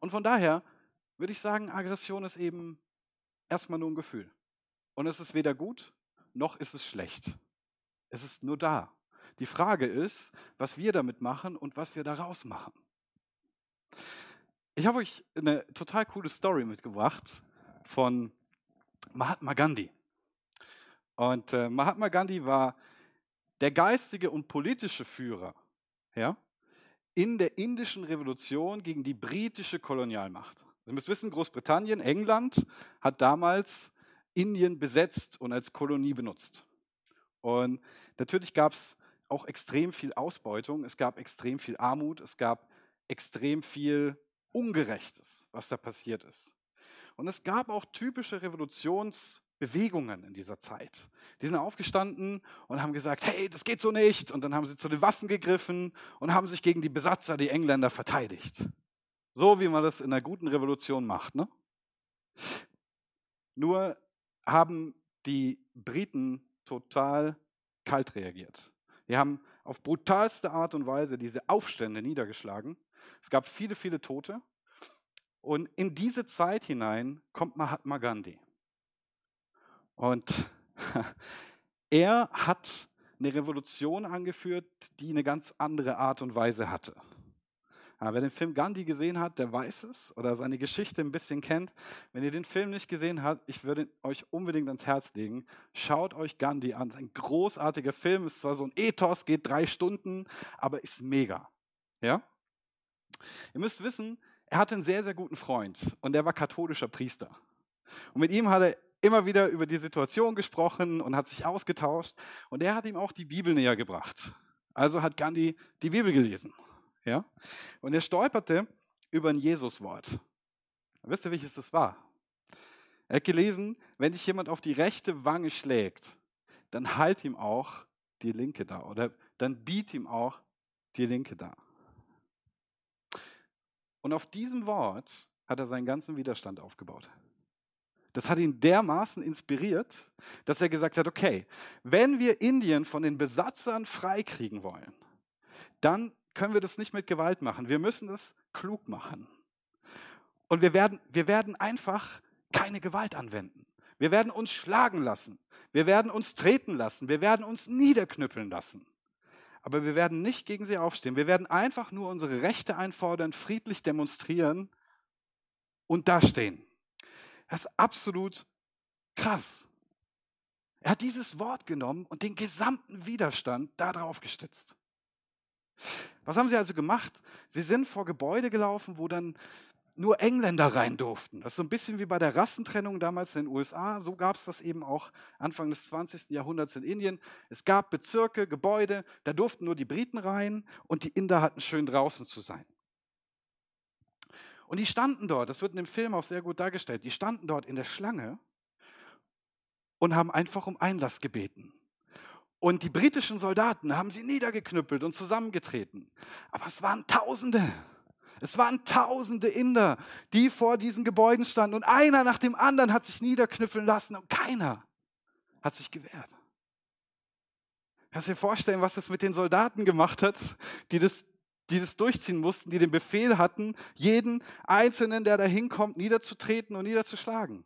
Und 0.00 0.10
von 0.10 0.22
daher 0.22 0.62
würde 1.16 1.32
ich 1.32 1.40
sagen, 1.40 1.70
Aggression 1.70 2.24
ist 2.24 2.36
eben 2.36 2.78
erstmal 3.48 3.78
nur 3.78 3.90
ein 3.90 3.94
Gefühl. 3.94 4.30
Und 4.94 5.06
es 5.06 5.20
ist 5.20 5.34
weder 5.34 5.54
gut 5.54 5.92
noch 6.34 6.56
ist 6.56 6.74
es 6.74 6.86
schlecht. 6.86 7.36
Es 8.10 8.22
ist 8.22 8.42
nur 8.42 8.56
da. 8.56 8.92
Die 9.38 9.46
Frage 9.46 9.86
ist, 9.86 10.32
was 10.56 10.78
wir 10.78 10.92
damit 10.92 11.20
machen 11.20 11.56
und 11.56 11.76
was 11.76 11.94
wir 11.94 12.04
daraus 12.04 12.44
machen. 12.44 12.72
Ich 14.74 14.86
habe 14.86 14.98
euch 14.98 15.24
eine 15.34 15.66
total 15.74 16.06
coole 16.06 16.28
Story 16.28 16.64
mitgebracht 16.64 17.42
von 17.84 18.32
Mahatma 19.12 19.54
Gandhi. 19.54 19.90
Und 21.16 21.52
äh, 21.52 21.68
Mahatma 21.68 22.08
Gandhi 22.08 22.44
war 22.44 22.76
der 23.60 23.72
geistige 23.72 24.30
und 24.30 24.46
politische 24.46 25.04
Führer 25.04 25.54
ja, 26.14 26.36
in 27.18 27.36
der 27.36 27.58
indischen 27.58 28.04
Revolution 28.04 28.84
gegen 28.84 29.02
die 29.02 29.12
britische 29.12 29.80
Kolonialmacht. 29.80 30.64
Sie 30.86 30.92
müssen 30.92 31.08
wissen, 31.08 31.30
Großbritannien, 31.30 32.00
England 32.00 32.64
hat 33.00 33.20
damals 33.20 33.90
Indien 34.34 34.78
besetzt 34.78 35.40
und 35.40 35.52
als 35.52 35.72
Kolonie 35.72 36.14
benutzt. 36.14 36.64
Und 37.40 37.80
natürlich 38.18 38.54
gab 38.54 38.72
es 38.72 38.96
auch 39.26 39.46
extrem 39.46 39.92
viel 39.92 40.12
Ausbeutung, 40.12 40.84
es 40.84 40.96
gab 40.96 41.18
extrem 41.18 41.58
viel 41.58 41.76
Armut, 41.78 42.20
es 42.20 42.36
gab 42.36 42.70
extrem 43.08 43.64
viel 43.64 44.16
Ungerechtes, 44.52 45.48
was 45.50 45.66
da 45.66 45.76
passiert 45.76 46.22
ist. 46.22 46.54
Und 47.16 47.26
es 47.26 47.42
gab 47.42 47.68
auch 47.68 47.84
typische 47.86 48.42
Revolutionsbewegungen 49.60 50.24
in 50.24 50.34
dieser 50.34 50.58
Zeit. 50.58 51.08
Die 51.40 51.46
sind 51.46 51.56
aufgestanden 51.56 52.42
und 52.66 52.82
haben 52.82 52.92
gesagt, 52.92 53.26
hey, 53.26 53.48
das 53.48 53.64
geht 53.64 53.80
so 53.80 53.90
nicht. 53.90 54.30
Und 54.30 54.42
dann 54.42 54.54
haben 54.54 54.66
sie 54.66 54.76
zu 54.76 54.88
den 54.88 55.02
Waffen 55.02 55.28
gegriffen 55.28 55.92
und 56.20 56.32
haben 56.32 56.48
sich 56.48 56.62
gegen 56.62 56.82
die 56.82 56.88
Besatzer, 56.88 57.36
die 57.36 57.48
Engländer, 57.48 57.90
verteidigt. 57.90 58.64
So 59.34 59.60
wie 59.60 59.68
man 59.68 59.82
das 59.82 60.00
in 60.00 60.12
einer 60.12 60.22
guten 60.22 60.48
Revolution 60.48 61.06
macht. 61.06 61.34
Ne? 61.34 61.48
Nur 63.54 63.96
haben 64.46 64.94
die 65.26 65.58
Briten 65.74 66.42
total 66.64 67.36
kalt 67.84 68.14
reagiert. 68.14 68.72
Die 69.08 69.16
haben 69.16 69.40
auf 69.64 69.82
brutalste 69.82 70.50
Art 70.50 70.74
und 70.74 70.86
Weise 70.86 71.18
diese 71.18 71.48
Aufstände 71.48 72.02
niedergeschlagen. 72.02 72.76
Es 73.22 73.30
gab 73.30 73.46
viele, 73.46 73.74
viele 73.74 74.00
Tote. 74.00 74.40
Und 75.40 75.70
in 75.76 75.94
diese 75.94 76.26
Zeit 76.26 76.64
hinein 76.64 77.22
kommt 77.32 77.56
Mahatma 77.56 77.98
Gandhi. 77.98 78.38
Und 79.98 80.32
er 81.90 82.30
hat 82.32 82.88
eine 83.18 83.34
Revolution 83.34 84.06
angeführt, 84.06 84.64
die 85.00 85.10
eine 85.10 85.24
ganz 85.24 85.52
andere 85.58 85.98
Art 85.98 86.22
und 86.22 86.36
Weise 86.36 86.70
hatte. 86.70 86.94
Ja, 88.00 88.14
wer 88.14 88.20
den 88.20 88.30
Film 88.30 88.54
Gandhi 88.54 88.84
gesehen 88.84 89.18
hat, 89.18 89.40
der 89.40 89.52
weiß 89.52 89.82
es 89.82 90.16
oder 90.16 90.36
seine 90.36 90.56
Geschichte 90.56 91.00
ein 91.00 91.10
bisschen 91.10 91.40
kennt. 91.40 91.74
Wenn 92.12 92.22
ihr 92.22 92.30
den 92.30 92.44
Film 92.44 92.70
nicht 92.70 92.86
gesehen 92.86 93.24
habt, 93.24 93.42
ich 93.48 93.64
würde 93.64 93.88
euch 94.04 94.24
unbedingt 94.30 94.68
ans 94.68 94.86
Herz 94.86 95.12
legen. 95.14 95.44
Schaut 95.72 96.14
euch 96.14 96.38
Gandhi 96.38 96.74
an. 96.74 96.92
Ein 96.92 97.10
großartiger 97.12 97.92
Film. 97.92 98.24
Ist 98.28 98.40
zwar 98.40 98.54
so 98.54 98.66
ein 98.66 98.72
Ethos, 98.76 99.24
geht 99.24 99.48
drei 99.48 99.66
Stunden, 99.66 100.26
aber 100.58 100.84
ist 100.84 101.02
mega. 101.02 101.50
Ja? 102.00 102.22
Ihr 103.52 103.60
müsst 103.60 103.82
wissen, 103.82 104.16
er 104.46 104.58
hatte 104.58 104.76
einen 104.76 104.84
sehr, 104.84 105.02
sehr 105.02 105.14
guten 105.14 105.34
Freund 105.34 105.96
und 106.00 106.12
der 106.12 106.24
war 106.24 106.32
katholischer 106.32 106.86
Priester. 106.86 107.36
Und 108.14 108.20
mit 108.20 108.30
ihm 108.30 108.48
hat 108.48 108.62
er 108.62 108.76
immer 109.08 109.26
wieder 109.26 109.48
über 109.48 109.66
die 109.66 109.78
Situation 109.78 110.34
gesprochen 110.34 111.00
und 111.00 111.16
hat 111.16 111.28
sich 111.28 111.44
ausgetauscht. 111.44 112.14
Und 112.50 112.62
er 112.62 112.74
hat 112.74 112.84
ihm 112.84 112.96
auch 112.96 113.10
die 113.10 113.24
Bibel 113.24 113.54
näher 113.54 113.74
gebracht. 113.74 114.32
Also 114.74 115.02
hat 115.02 115.16
Gandhi 115.16 115.56
die 115.82 115.90
Bibel 115.90 116.12
gelesen. 116.12 116.52
Ja? 117.04 117.24
Und 117.80 117.94
er 117.94 118.00
stolperte 118.00 118.66
über 119.10 119.30
ein 119.30 119.38
Jesuswort. 119.38 120.20
Wisst 121.02 121.24
ihr, 121.24 121.30
welches 121.30 121.54
das 121.54 121.72
war? 121.72 121.96
Er 123.08 123.16
hat 123.16 123.24
gelesen, 123.24 123.76
wenn 123.96 124.12
dich 124.12 124.26
jemand 124.26 124.48
auf 124.48 124.60
die 124.60 124.72
rechte 124.72 125.24
Wange 125.24 125.50
schlägt, 125.50 126.16
dann 126.70 126.96
halt 126.96 127.24
ihm 127.24 127.34
auch 127.34 127.86
die 128.22 128.32
linke 128.32 128.66
da 128.66 128.82
oder 128.82 129.10
dann 129.38 129.64
biet 129.64 129.94
ihm 129.94 130.06
auch 130.06 130.38
die 130.96 131.06
linke 131.06 131.34
da. 131.34 131.56
Und 134.02 134.12
auf 134.12 134.26
diesem 134.26 134.66
Wort 134.66 135.28
hat 135.46 135.58
er 135.58 135.66
seinen 135.66 135.86
ganzen 135.86 136.16
Widerstand 136.16 136.60
aufgebaut. 136.60 137.08
Das 138.12 138.28
hat 138.28 138.38
ihn 138.38 138.58
dermaßen 138.60 139.22
inspiriert, 139.22 139.94
dass 140.44 140.60
er 140.60 140.68
gesagt 140.68 140.98
hat, 140.98 141.06
okay, 141.06 141.46
wenn 141.82 142.18
wir 142.18 142.40
Indien 142.40 142.84
von 142.84 143.02
den 143.02 143.18
Besatzern 143.18 143.86
freikriegen 143.86 144.62
wollen, 144.62 144.92
dann 145.80 146.12
können 146.34 146.54
wir 146.54 146.60
das 146.60 146.78
nicht 146.78 146.94
mit 146.94 147.06
Gewalt 147.06 147.42
machen. 147.42 147.68
Wir 147.68 147.78
müssen 147.78 148.08
das 148.08 148.34
klug 148.52 148.88
machen. 148.88 149.26
Und 150.48 150.62
wir 150.62 150.72
werden, 150.72 151.00
wir 151.10 151.28
werden 151.28 151.56
einfach 151.56 152.20
keine 152.52 152.80
Gewalt 152.80 153.14
anwenden. 153.14 153.66
Wir 153.98 154.10
werden 154.10 154.30
uns 154.30 154.50
schlagen 154.50 155.02
lassen. 155.02 155.38
Wir 155.72 155.86
werden 155.86 156.10
uns 156.10 156.34
treten 156.34 156.76
lassen. 156.76 157.08
Wir 157.08 157.20
werden 157.20 157.44
uns 157.44 157.66
niederknüppeln 157.66 158.48
lassen. 158.48 158.86
Aber 159.62 159.84
wir 159.84 159.94
werden 159.94 160.22
nicht 160.22 160.46
gegen 160.46 160.64
sie 160.64 160.78
aufstehen. 160.78 161.16
Wir 161.16 161.26
werden 161.26 161.46
einfach 161.46 161.92
nur 161.92 162.08
unsere 162.08 162.42
Rechte 162.42 162.76
einfordern, 162.76 163.32
friedlich 163.32 163.82
demonstrieren 163.82 164.70
und 165.86 166.08
dastehen. 166.08 166.62
Das 167.48 167.62
ist 167.62 167.70
absolut 167.76 168.46
krass. 169.16 169.66
Er 170.80 170.92
hat 170.92 171.00
dieses 171.00 171.38
Wort 171.38 171.66
genommen 171.66 172.06
und 172.06 172.22
den 172.22 172.34
gesamten 172.34 173.04
Widerstand 173.06 173.70
darauf 173.76 174.20
gestützt. 174.20 174.74
Was 176.24 176.36
haben 176.36 176.48
sie 176.48 176.56
also 176.56 176.74
gemacht? 176.74 177.20
Sie 177.48 177.62
sind 177.62 177.86
vor 177.86 178.04
Gebäude 178.04 178.50
gelaufen, 178.50 178.98
wo 178.98 179.08
dann 179.08 179.36
nur 179.98 180.20
Engländer 180.20 180.66
rein 180.66 180.96
durften. 180.96 181.40
Das 181.40 181.54
ist 181.54 181.56
so 181.56 181.62
ein 181.64 181.68
bisschen 181.68 181.98
wie 181.98 182.06
bei 182.06 182.20
der 182.20 182.36
Rassentrennung 182.36 183.00
damals 183.00 183.34
in 183.34 183.46
den 183.46 183.54
USA. 183.54 184.00
So 184.00 184.14
gab 184.14 184.36
es 184.36 184.44
das 184.44 184.60
eben 184.60 184.84
auch 184.84 185.10
Anfang 185.38 185.70
des 185.70 185.86
20. 185.86 186.30
Jahrhunderts 186.30 186.76
in 186.76 186.84
Indien. 186.84 187.18
Es 187.48 187.64
gab 187.64 187.90
Bezirke, 187.90 188.46
Gebäude, 188.46 189.04
da 189.24 189.32
durften 189.32 189.64
nur 189.64 189.74
die 189.74 189.84
Briten 189.84 190.18
rein 190.18 190.64
und 190.86 191.02
die 191.02 191.08
Inder 191.08 191.42
hatten 191.42 191.60
schön 191.60 191.84
draußen 191.84 192.26
zu 192.26 192.40
sein. 192.40 192.64
Und 194.68 194.76
die 194.76 194.86
standen 194.86 195.28
dort, 195.28 195.48
das 195.48 195.62
wird 195.62 195.72
in 195.72 195.78
dem 195.78 195.86
Film 195.86 196.14
auch 196.14 196.22
sehr 196.22 196.42
gut 196.42 196.60
dargestellt, 196.60 197.02
die 197.02 197.10
standen 197.10 197.46
dort 197.46 197.64
in 197.64 197.74
der 197.74 197.84
Schlange 197.84 198.38
und 199.98 200.14
haben 200.14 200.30
einfach 200.30 200.66
um 200.66 200.76
Einlass 200.76 201.20
gebeten. 201.20 201.72
Und 202.60 202.82
die 202.82 202.90
britischen 202.90 203.38
Soldaten 203.38 203.96
haben 203.96 204.10
sie 204.10 204.22
niedergeknüppelt 204.22 205.04
und 205.04 205.14
zusammengetreten. 205.14 206.10
Aber 206.50 206.66
es 206.66 206.82
waren 206.82 207.06
Tausende. 207.06 207.62
Es 208.40 208.58
waren 208.58 208.84
Tausende 208.84 209.48
Inder, 209.48 209.96
die 210.34 210.50
vor 210.50 210.76
diesen 210.76 211.02
Gebäuden 211.02 211.46
standen. 211.46 211.74
Und 211.74 211.84
einer 211.84 212.22
nach 212.22 212.38
dem 212.38 212.54
anderen 212.54 212.92
hat 212.92 213.06
sich 213.06 213.22
niederknüpfeln 213.22 213.86
lassen 213.86 214.16
und 214.16 214.28
keiner 214.28 214.84
hat 215.62 215.76
sich 215.76 215.90
gewehrt. 215.90 216.28
Kannst 218.10 218.28
du 218.28 218.32
dir 218.32 218.36
vorstellen, 218.36 218.80
was 218.80 218.94
das 218.94 219.08
mit 219.08 219.22
den 219.22 219.34
Soldaten 219.34 219.84
gemacht 219.84 220.22
hat, 220.22 220.36
die 220.90 220.98
das, 220.98 221.24
die 221.70 221.80
das 221.80 221.96
durchziehen 221.96 222.38
mussten, 222.38 222.70
die 222.70 222.78
den 222.78 222.90
Befehl 222.90 223.38
hatten, 223.38 223.74
jeden 223.94 224.42
Einzelnen, 224.64 225.24
der 225.24 225.36
da 225.36 225.44
hinkommt, 225.44 225.96
niederzutreten 225.96 226.76
und 226.76 226.84
niederzuschlagen? 226.84 227.64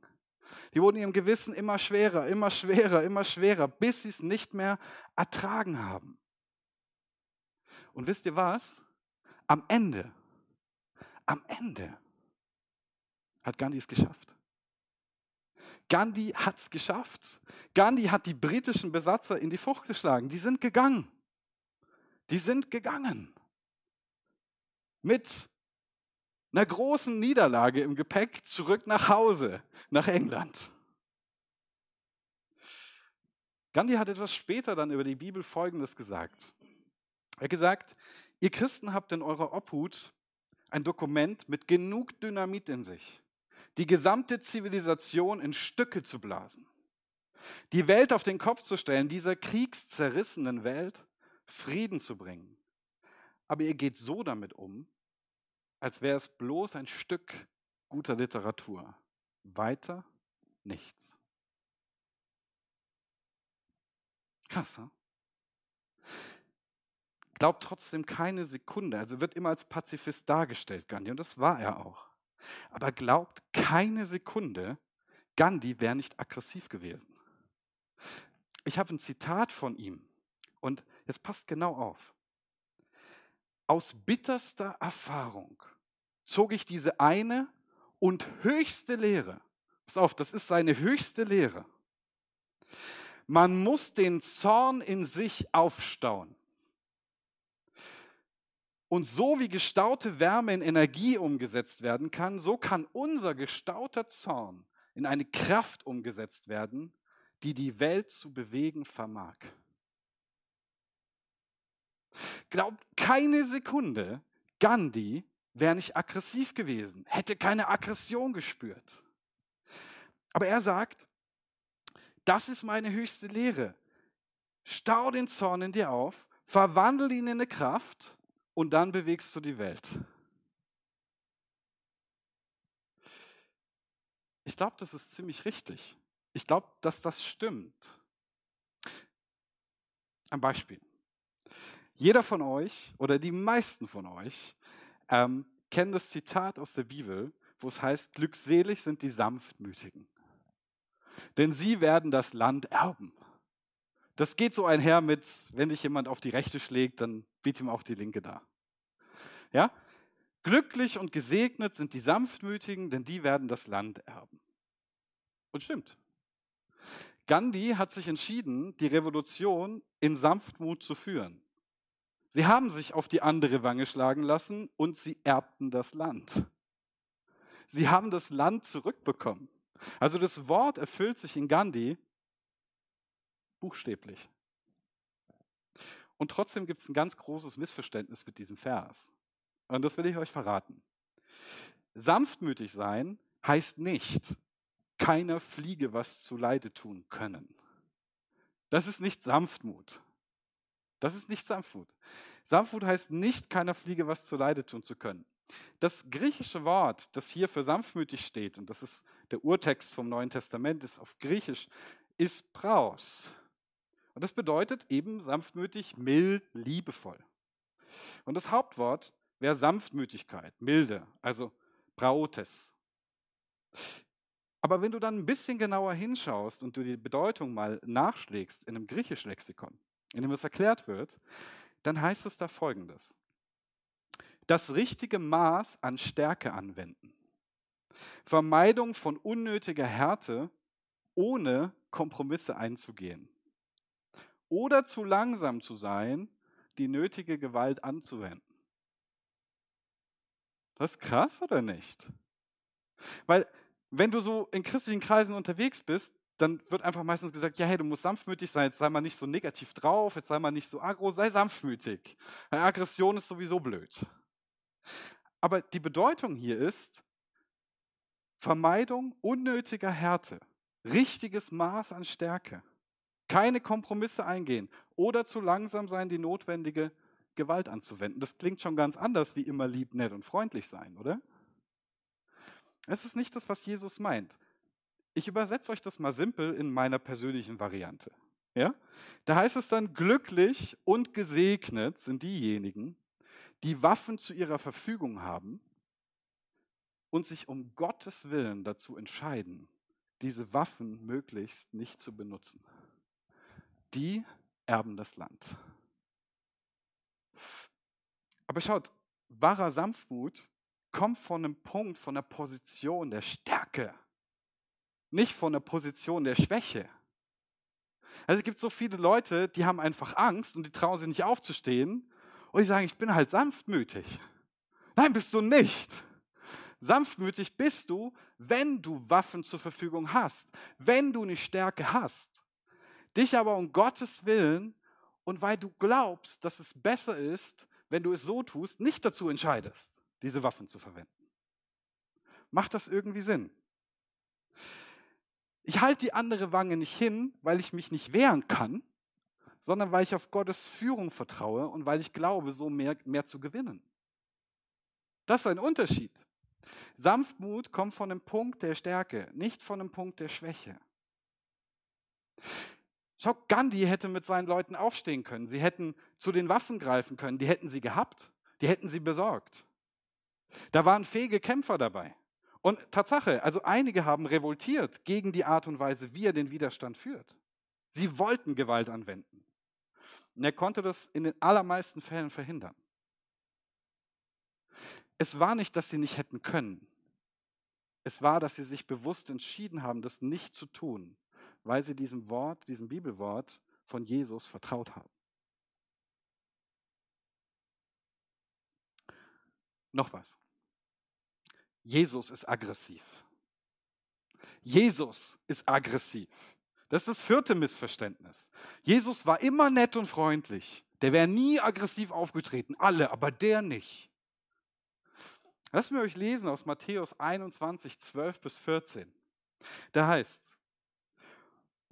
Die 0.75 0.81
wurden 0.81 0.97
ihrem 0.97 1.13
Gewissen 1.13 1.53
immer 1.53 1.79
schwerer, 1.79 2.27
immer 2.29 2.51
schwerer, 2.51 3.03
immer 3.03 3.25
schwerer, 3.25 3.69
bis 3.69 4.03
sie 4.03 4.09
es 4.09 4.23
nicht 4.23 4.55
mehr 4.55 4.79
ertragen 5.17 5.79
haben. 5.85 6.19
Und 7.93 8.07
wisst 8.07 8.25
ihr 8.27 8.37
was? 8.37 8.83
Am 9.47 9.65
Ende, 9.69 10.11
am 11.27 11.43
Ende 11.47 11.97
hat 13.43 13.59
Gandhi 13.59 13.79
es 13.79 13.89
geschafft. 13.89 14.35
Gandhi 15.89 16.31
hat 16.31 16.57
es 16.59 16.71
geschafft. 16.71 17.41
Gandhi 17.75 18.05
hat 18.05 18.25
die 18.25 18.35
britischen 18.35 18.93
Besatzer 18.93 19.39
in 19.39 19.51
die 19.51 19.59
Frucht 19.59 19.87
geschlagen. 19.87 20.29
Die 20.29 20.39
sind 20.39 20.61
gegangen. 20.61 21.07
Die 22.31 22.39
sind 22.39 22.71
gegangen. 22.71 23.35
Mit 25.03 25.51
einer 26.53 26.67
großen 26.67 27.19
Niederlage 27.19 27.83
im 27.83 27.95
Gepäck 27.95 28.47
zurück 28.47 28.87
nach 28.87 29.09
Hause, 29.09 29.63
nach 29.91 30.09
England. 30.09 30.71
Gandhi 33.73 33.95
hat 33.95 34.09
etwas 34.09 34.35
später 34.35 34.75
dann 34.75 34.91
über 34.91 35.05
die 35.05 35.15
Bibel 35.15 35.43
Folgendes 35.43 35.97
gesagt. 35.97 36.53
Er 37.39 37.45
hat 37.45 37.51
gesagt, 37.51 37.97
ihr 38.41 38.51
Christen 38.51 38.93
habt 38.93 39.13
in 39.13 39.23
eurer 39.23 39.53
Obhut 39.53 40.13
ein 40.71 40.85
Dokument 40.85 41.49
mit 41.49 41.67
genug 41.67 42.19
Dynamit 42.21 42.69
in 42.69 42.85
sich, 42.85 43.21
die 43.79 43.87
gesamte 43.87 44.41
Zivilisation 44.41 45.41
in 45.41 45.53
Stücke 45.55 46.03
zu 46.03 46.19
blasen, 46.21 46.67
die 47.73 47.89
Welt 47.89 48.13
auf 48.13 48.23
den 48.23 48.39
Kopf 48.39 48.63
zu 48.63 48.77
stellen, 48.77 49.09
dieser 49.09 49.37
kriegszerrissenen 49.37 50.65
Welt 50.65 51.05
Frieden 51.47 51.99
zu 51.99 52.17
bringen. 52.17 52.57
Aber 53.49 53.65
ihr 53.65 53.75
geht 53.75 53.99
so 53.99 54.23
damit 54.23 54.53
um, 54.53 54.87
als 55.83 56.01
wäre 56.01 56.17
es 56.17 56.29
bloß 56.29 56.77
ein 56.77 56.87
Stück 56.87 57.35
guter 57.89 58.15
Literatur. 58.15 58.95
Weiter 59.43 60.05
nichts. 60.63 61.19
Krass, 64.49 64.77
hm? 64.77 64.93
Glaubt 67.35 67.65
trotzdem 67.65 68.07
keine 68.07 68.45
Sekunde, 68.45 68.97
also 68.97 69.21
wird 69.21 69.35
immer 69.35 69.49
als 69.49 69.65
Pazifist 69.65 70.29
dargestellt, 70.29 70.87
Gandhi, 70.87 71.11
und 71.11 71.17
das 71.17 71.39
war 71.39 71.59
er 71.59 71.85
auch. 71.85 72.07
Aber 72.71 72.93
glaubt 72.93 73.43
keine 73.53 74.07
Sekunde, 74.07 74.79
Gandhi 75.35 75.81
wäre 75.81 75.97
nicht 75.97 76.21
aggressiv 76.21 76.69
gewesen. 76.69 77.13
Ich 78.65 78.79
habe 78.79 78.95
ein 78.95 79.01
Zitat 79.01 79.51
von 79.51 79.75
ihm 79.75 80.09
und 80.61 80.85
jetzt 81.09 81.25
passt 81.25 81.49
genau 81.49 81.75
auf. 81.75 82.15
Aus 83.67 83.95
bitterster 83.95 84.77
Erfahrung 84.79 85.61
zog 86.25 86.53
ich 86.53 86.65
diese 86.65 87.01
eine 87.01 87.49
und 87.99 88.27
höchste 88.43 88.97
Lehre. 88.97 89.41
Pass 89.87 89.97
auf, 89.97 90.15
das 90.15 90.33
ist 90.33 90.49
seine 90.49 90.79
höchste 90.79 91.25
Lehre. 91.25 91.65
Man 93.27 93.63
muss 93.63 93.95
den 93.95 94.21
Zorn 94.21 94.81
in 94.81 95.07
sich 95.07 95.53
aufstauen. 95.55 96.35
Und 98.89 99.07
so 99.07 99.41
wie 99.41 99.49
gestaute 99.49 100.21
Wärme 100.21 100.53
in 100.53 100.61
Energie 100.61 101.17
umgesetzt 101.17 101.81
werden 101.81 102.11
kann, 102.11 102.41
so 102.41 102.59
kann 102.59 102.87
unser 102.93 103.35
gestauter 103.35 104.07
Zorn 104.07 104.67
in 104.95 105.07
eine 105.07 105.25
Kraft 105.25 105.87
umgesetzt 105.87 106.49
werden, 106.49 106.93
die 107.43 107.55
die 107.55 107.81
Welt 107.81 108.11
zu 108.11 108.33
bewegen 108.33 108.85
vermag. 108.85 109.37
Glaubt 112.51 112.85
keine 112.97 113.45
Sekunde, 113.45 114.21
Gandhi 114.59 115.25
wäre 115.55 115.75
nicht 115.75 115.97
aggressiv 115.97 116.55
gewesen, 116.55 117.05
hätte 117.09 117.37
keine 117.37 117.69
Aggression 117.69 118.33
gespürt. 118.33 119.03
Aber 120.33 120.47
er 120.47 120.61
sagt, 120.61 121.07
das 122.25 122.49
ist 122.49 122.63
meine 122.63 122.91
höchste 122.91 123.27
Lehre. 123.27 123.75
Stau 124.65 125.11
den 125.11 125.27
Zorn 125.27 125.63
in 125.63 125.73
dir 125.73 125.91
auf, 125.91 126.27
verwandel 126.47 127.11
ihn 127.13 127.27
in 127.27 127.33
eine 127.33 127.47
Kraft 127.47 128.17
und 128.55 128.71
dann 128.71 128.93
bewegst 128.93 129.35
du 129.35 129.41
die 129.41 129.59
Welt. 129.59 129.99
Ich 134.45 134.57
glaube, 134.57 134.77
das 134.79 134.95
ist 134.95 135.13
ziemlich 135.13 135.45
richtig. 135.45 135.97
Ich 136.33 136.47
glaube, 136.47 136.69
dass 136.81 137.01
das 137.01 137.25
stimmt. 137.25 137.75
Ein 140.31 140.41
Beispiel. 140.41 140.81
Jeder 141.97 142.23
von 142.23 142.43
euch 142.43 142.95
oder 142.99 143.19
die 143.19 143.31
meisten 143.31 143.87
von 143.87 144.07
euch 144.07 144.57
ähm, 145.13 145.45
kennen 145.71 145.93
das 145.93 146.09
Zitat 146.09 146.59
aus 146.59 146.73
der 146.73 146.85
Bibel, 146.85 147.33
wo 147.61 147.69
es 147.69 147.81
heißt, 147.81 148.15
glückselig 148.15 148.83
sind 148.83 149.03
die 149.03 149.11
Sanftmütigen, 149.11 150.09
denn 151.37 151.53
sie 151.53 151.81
werden 151.81 152.11
das 152.11 152.33
Land 152.33 152.65
erben. 152.73 153.13
Das 154.17 154.37
geht 154.37 154.55
so 154.55 154.67
einher 154.67 155.01
mit, 155.01 155.49
wenn 155.53 155.69
dich 155.69 155.83
jemand 155.83 156.09
auf 156.09 156.21
die 156.21 156.31
rechte 156.31 156.59
schlägt, 156.59 157.01
dann 157.01 157.25
biet 157.43 157.61
ihm 157.61 157.69
auch 157.69 157.83
die 157.83 157.95
linke 157.95 158.21
da. 158.23 158.43
Ja? 159.53 159.71
Glücklich 160.43 160.99
und 160.99 161.13
gesegnet 161.13 161.75
sind 161.75 161.93
die 161.93 162.01
Sanftmütigen, 162.01 162.91
denn 162.91 163.05
die 163.05 163.23
werden 163.23 163.49
das 163.49 163.67
Land 163.67 164.07
erben. 164.07 164.41
Und 165.53 165.63
stimmt. 165.63 165.97
Gandhi 167.27 167.75
hat 167.77 167.93
sich 167.93 168.09
entschieden, 168.09 168.77
die 168.79 168.89
Revolution 168.89 169.83
in 170.01 170.17
Sanftmut 170.17 170.83
zu 170.83 170.95
führen. 170.95 171.41
Sie 172.33 172.47
haben 172.47 172.71
sich 172.71 172.95
auf 172.95 173.09
die 173.09 173.21
andere 173.21 173.63
Wange 173.63 173.85
schlagen 173.85 174.23
lassen 174.23 174.71
und 174.77 174.99
sie 174.99 175.19
erbten 175.23 175.71
das 175.71 175.93
Land. 175.93 176.47
Sie 177.69 177.89
haben 177.89 178.11
das 178.11 178.31
Land 178.31 178.67
zurückbekommen. 178.67 179.49
Also 180.01 180.19
das 180.19 180.49
Wort 180.49 180.79
erfüllt 180.79 181.19
sich 181.19 181.37
in 181.37 181.47
Gandhi 181.47 181.99
buchstäblich. 183.61 184.31
Und 186.17 186.31
trotzdem 186.31 186.67
gibt 186.67 186.81
es 186.81 186.89
ein 186.89 186.95
ganz 186.95 187.17
großes 187.17 187.59
Missverständnis 187.59 188.25
mit 188.25 188.39
diesem 188.39 188.57
Vers. 188.57 189.11
Und 189.69 189.83
das 189.83 189.97
will 189.99 190.07
ich 190.07 190.17
euch 190.17 190.31
verraten. 190.31 190.83
Sanftmütig 191.95 192.73
sein 192.73 193.19
heißt 193.47 193.79
nicht, 193.79 194.37
keiner 194.97 195.41
Fliege 195.41 195.93
was 195.93 196.23
zu 196.23 196.37
Leide 196.37 196.73
tun 196.73 197.05
können. 197.11 197.49
Das 198.71 198.87
ist 198.87 199.01
nicht 199.01 199.23
Sanftmut. 199.23 200.01
Das 201.03 201.17
ist 201.17 201.29
nicht 201.29 201.45
Sanftmut. 201.45 201.89
Sanftmut 202.45 202.85
heißt 202.85 203.11
nicht, 203.11 203.51
keiner 203.51 203.75
Fliege 203.75 204.07
was 204.07 204.25
zu 204.25 204.37
Leide 204.37 204.65
tun 204.65 204.85
zu 204.85 204.95
können. 204.95 205.25
Das 205.81 206.09
griechische 206.09 206.65
Wort, 206.65 207.17
das 207.17 207.29
hier 207.29 207.49
für 207.49 207.65
sanftmütig 207.65 208.25
steht, 208.25 208.57
und 208.57 208.71
das 208.71 208.85
ist 208.85 209.05
der 209.33 209.45
Urtext 209.45 209.93
vom 209.93 210.09
Neuen 210.09 210.31
Testament, 210.31 210.85
ist 210.85 211.01
auf 211.01 211.19
Griechisch, 211.19 211.67
ist 212.19 212.53
praus. 212.53 213.33
Und 214.15 214.23
das 214.23 214.31
bedeutet 214.31 214.87
eben 214.91 215.21
sanftmütig, 215.21 215.97
mild, 215.97 216.45
liebevoll. 216.53 217.19
Und 218.25 218.35
das 218.35 218.53
Hauptwort 218.53 219.13
wäre 219.41 219.57
Sanftmütigkeit, 219.57 220.55
milde, 220.61 221.05
also 221.21 221.51
praotes. 221.97 222.73
Aber 224.61 224.81
wenn 224.81 224.93
du 224.93 225.01
dann 225.01 225.19
ein 225.19 225.27
bisschen 225.27 225.59
genauer 225.59 225.95
hinschaust 225.95 226.63
und 226.63 226.77
du 226.77 226.85
die 226.85 226.97
Bedeutung 226.97 227.53
mal 227.55 227.81
nachschlägst 227.85 228.63
in 228.69 228.77
einem 228.77 228.87
griechischen 228.87 229.31
Lexikon, 229.31 229.77
in 230.15 230.23
dem 230.23 230.31
es 230.31 230.45
erklärt 230.45 230.87
wird, 230.89 231.19
dann 231.83 232.01
heißt 232.01 232.27
es 232.27 232.37
da 232.37 232.49
folgendes. 232.49 233.15
Das 234.47 234.75
richtige 234.75 235.19
Maß 235.19 235.79
an 235.81 235.99
Stärke 235.99 236.53
anwenden. 236.53 237.13
Vermeidung 238.25 238.95
von 238.95 239.17
unnötiger 239.17 239.87
Härte, 239.87 240.51
ohne 241.15 241.73
Kompromisse 241.91 242.57
einzugehen. 242.57 243.29
Oder 244.49 244.87
zu 244.87 245.05
langsam 245.05 245.61
zu 245.61 245.77
sein, 245.77 246.29
die 246.79 246.89
nötige 246.89 247.39
Gewalt 247.39 247.85
anzuwenden. 247.85 248.43
Das 250.77 250.93
ist 250.93 251.01
krass 251.01 251.41
oder 251.43 251.63
nicht? 251.63 252.11
Weil 253.27 253.47
wenn 253.91 254.11
du 254.11 254.21
so 254.21 254.49
in 254.53 254.63
christlichen 254.63 255.01
Kreisen 255.01 255.35
unterwegs 255.35 255.81
bist, 255.81 256.13
dann 256.43 256.61
wird 256.69 256.83
einfach 256.83 257.05
meistens 257.05 257.33
gesagt, 257.33 257.59
ja, 257.59 257.67
hey, 257.67 257.77
du 257.77 257.85
musst 257.85 258.03
sanftmütig 258.03 258.51
sein, 258.51 258.65
jetzt 258.65 258.79
sei 258.79 258.91
mal 258.91 259.01
nicht 259.01 259.17
so 259.17 259.27
negativ 259.27 259.73
drauf, 259.75 260.17
jetzt 260.17 260.29
sei 260.29 260.39
mal 260.41 260.51
nicht 260.51 260.69
so 260.69 260.81
aggro, 260.81 261.13
sei 261.13 261.31
sanftmütig. 261.31 262.17
Eine 262.51 262.63
Aggression 262.63 263.17
ist 263.17 263.29
sowieso 263.29 263.61
blöd. 263.61 264.05
Aber 265.41 265.63
die 265.63 265.79
Bedeutung 265.79 266.35
hier 266.35 266.59
ist 266.59 267.05
Vermeidung 268.39 269.15
unnötiger 269.21 269.91
Härte, 269.91 270.41
richtiges 270.85 271.53
Maß 271.53 271.93
an 271.93 272.05
Stärke, 272.05 272.63
keine 273.29 273.61
Kompromisse 273.61 274.27
eingehen 274.27 274.69
oder 274.97 275.25
zu 275.25 275.41
langsam 275.41 275.87
sein, 275.87 276.09
die 276.09 276.19
notwendige 276.19 276.91
Gewalt 277.37 277.69
anzuwenden. 277.69 278.19
Das 278.19 278.37
klingt 278.37 278.61
schon 278.61 278.75
ganz 278.75 278.97
anders 278.97 279.37
wie 279.37 279.43
immer 279.43 279.69
lieb, 279.69 279.95
nett 279.95 280.13
und 280.13 280.25
freundlich 280.25 280.67
sein, 280.67 280.97
oder? 280.97 281.21
Es 282.89 283.05
ist 283.05 283.15
nicht 283.15 283.37
das, 283.37 283.49
was 283.49 283.65
Jesus 283.65 284.01
meint. 284.01 284.35
Ich 285.15 285.29
übersetze 285.29 285.73
euch 285.73 285.83
das 285.83 285.99
mal 285.99 286.13
simpel 286.13 286.55
in 286.55 286.71
meiner 286.71 286.99
persönlichen 286.99 287.61
Variante. 287.61 288.11
Ja? 288.55 288.75
Da 289.25 289.37
heißt 289.37 289.57
es 289.57 289.69
dann, 289.69 289.95
glücklich 289.95 290.77
und 290.85 291.15
gesegnet 291.15 291.99
sind 291.99 292.23
diejenigen, 292.23 292.97
die 293.63 293.83
Waffen 293.83 294.19
zu 294.19 294.33
ihrer 294.33 294.59
Verfügung 294.59 295.23
haben 295.23 295.61
und 297.11 297.27
sich 297.27 297.49
um 297.49 297.75
Gottes 297.77 298.31
Willen 298.31 298.65
dazu 298.65 298.97
entscheiden, 298.97 299.69
diese 300.23 300.53
Waffen 300.53 301.05
möglichst 301.05 301.75
nicht 301.75 302.01
zu 302.01 302.15
benutzen. 302.15 302.63
Die 303.95 304.25
erben 304.67 304.97
das 304.97 305.17
Land. 305.17 305.57
Aber 308.47 308.61
schaut, 308.61 308.91
wahrer 309.29 309.71
Sanftmut 309.71 310.51
kommt 310.91 311.19
von 311.19 311.45
einem 311.45 311.57
Punkt, 311.57 311.99
von 311.99 312.17
einer 312.17 312.23
Position 312.23 313.11
der 313.11 313.23
Stärke 313.23 313.95
nicht 315.13 315.35
von 315.35 315.53
der 315.53 315.61
Position 315.61 316.25
der 316.25 316.35
Schwäche. 316.35 316.89
Also 318.27 318.39
es 318.39 318.45
gibt 318.45 318.59
so 318.59 318.71
viele 318.71 318.97
Leute, 318.97 319.49
die 319.49 319.65
haben 319.65 319.81
einfach 319.81 320.17
Angst 320.17 320.57
und 320.57 320.65
die 320.65 320.71
trauen 320.71 320.99
sich 320.99 321.09
nicht 321.09 321.25
aufzustehen 321.25 322.11
und 322.53 322.61
die 322.61 322.67
sagen, 322.67 322.85
ich 322.85 322.97
bin 322.97 323.15
halt 323.15 323.31
sanftmütig. 323.31 324.21
Nein, 324.97 325.13
bist 325.13 325.33
du 325.35 325.41
nicht. 325.41 325.91
Sanftmütig 326.81 327.57
bist 327.57 327.91
du, 327.91 328.13
wenn 328.39 328.83
du 328.83 329.03
Waffen 329.09 329.45
zur 329.45 329.59
Verfügung 329.59 330.13
hast, 330.13 330.49
wenn 330.79 331.13
du 331.13 331.23
eine 331.23 331.37
Stärke 331.37 331.93
hast. 331.93 332.43
Dich 333.17 333.37
aber 333.37 333.57
um 333.57 333.73
Gottes 333.73 334.25
Willen 334.25 334.75
und 335.25 335.41
weil 335.41 335.57
du 335.57 335.71
glaubst, 335.79 336.45
dass 336.45 336.59
es 336.59 336.75
besser 336.75 337.17
ist, 337.17 337.67
wenn 337.89 338.03
du 338.03 338.13
es 338.13 338.23
so 338.23 338.43
tust, 338.43 338.81
nicht 338.81 339.05
dazu 339.05 339.29
entscheidest, 339.29 339.93
diese 340.23 340.43
Waffen 340.43 340.67
zu 340.67 340.79
verwenden. 340.79 341.11
Macht 342.51 342.75
das 342.75 342.89
irgendwie 342.89 343.21
Sinn? 343.21 343.51
Ich 345.63 345.81
halte 345.81 346.07
die 346.07 346.13
andere 346.13 346.53
Wange 346.53 346.77
nicht 346.77 346.97
hin, 346.97 347.33
weil 347.43 347.61
ich 347.61 347.73
mich 347.73 347.93
nicht 347.93 348.13
wehren 348.13 348.49
kann, 348.49 348.83
sondern 349.61 349.93
weil 349.93 350.03
ich 350.03 350.15
auf 350.15 350.31
Gottes 350.31 350.67
Führung 350.67 351.11
vertraue 351.11 351.69
und 351.69 351.87
weil 351.87 352.01
ich 352.01 352.13
glaube, 352.13 352.53
so 352.53 352.69
mehr, 352.69 352.97
mehr 353.05 353.27
zu 353.27 353.39
gewinnen. 353.39 353.83
Das 355.27 355.43
ist 355.43 355.47
ein 355.47 355.59
Unterschied. 355.59 356.11
Sanftmut 356.97 357.73
kommt 357.73 357.95
von 357.95 358.11
einem 358.11 358.21
Punkt 358.21 358.63
der 358.63 358.75
Stärke, 358.75 359.29
nicht 359.35 359.63
von 359.63 359.81
einem 359.81 359.91
Punkt 359.91 360.21
der 360.21 360.29
Schwäche. 360.29 360.79
Schau, 363.19 363.37
Gandhi 363.47 363.85
hätte 363.87 364.09
mit 364.09 364.27
seinen 364.27 364.47
Leuten 364.47 364.75
aufstehen 364.75 365.23
können. 365.23 365.47
Sie 365.47 365.61
hätten 365.61 365.95
zu 366.17 366.33
den 366.33 366.49
Waffen 366.49 366.81
greifen 366.81 367.17
können. 367.17 367.39
Die 367.39 367.47
hätten 367.47 367.69
sie 367.69 367.81
gehabt. 367.81 368.33
Die 368.61 368.67
hätten 368.67 368.89
sie 368.89 368.99
besorgt. 368.99 369.65
Da 370.73 370.85
waren 370.85 371.05
fähige 371.05 371.39
Kämpfer 371.39 371.79
dabei. 371.79 372.17
Und 372.63 372.79
Tatsache, 372.93 373.43
also 373.43 373.63
einige 373.63 374.05
haben 374.05 374.25
revoltiert 374.25 375.05
gegen 375.05 375.33
die 375.33 375.45
Art 375.45 375.67
und 375.67 375.81
Weise, 375.81 376.15
wie 376.15 376.27
er 376.27 376.33
den 376.33 376.51
Widerstand 376.51 376.97
führt. 376.97 377.37
Sie 377.91 378.19
wollten 378.19 378.55
Gewalt 378.55 378.89
anwenden. 378.89 379.45
Und 380.37 380.45
er 380.45 380.53
konnte 380.53 380.81
das 380.81 381.07
in 381.13 381.25
den 381.25 381.41
allermeisten 381.43 382.01
Fällen 382.01 382.31
verhindern. 382.31 382.75
Es 385.19 385.39
war 385.39 385.55
nicht, 385.55 385.77
dass 385.77 385.91
sie 385.91 385.99
nicht 385.99 386.17
hätten 386.17 386.41
können. 386.41 386.87
Es 388.05 388.23
war, 388.23 388.41
dass 388.41 388.57
sie 388.57 388.65
sich 388.65 388.87
bewusst 388.87 389.29
entschieden 389.29 389.83
haben, 389.83 390.01
das 390.01 390.23
nicht 390.23 390.55
zu 390.55 390.67
tun, 390.67 391.17
weil 391.65 391.83
sie 391.83 391.95
diesem 391.95 392.29
Wort, 392.29 392.67
diesem 392.69 392.89
Bibelwort 392.89 393.61
von 393.87 394.05
Jesus 394.05 394.47
vertraut 394.47 394.97
haben. 394.97 395.11
Noch 399.93 400.13
was. 400.13 400.39
Jesus 401.85 402.31
ist 402.31 402.49
aggressiv. 402.49 403.03
Jesus 404.63 405.39
ist 405.49 405.69
aggressiv. 405.69 406.29
Das 406.89 407.03
ist 407.03 407.09
das 407.09 407.21
vierte 407.21 407.55
Missverständnis. 407.55 408.49
Jesus 408.83 409.27
war 409.27 409.41
immer 409.43 409.71
nett 409.71 409.97
und 409.97 410.07
freundlich. 410.07 410.85
Der 411.01 411.13
wäre 411.13 411.27
nie 411.27 411.59
aggressiv 411.59 412.11
aufgetreten. 412.11 412.77
Alle, 412.79 413.11
aber 413.11 413.31
der 413.31 413.63
nicht. 413.63 414.11
Lassen 415.73 415.97
wir 415.97 416.03
euch 416.03 416.17
lesen 416.17 416.49
aus 416.49 416.67
Matthäus 416.67 417.19
21, 417.19 417.99
12 417.99 418.41
bis 418.41 418.59
14. 418.59 419.13
Da 419.93 420.07
heißt 420.07 420.53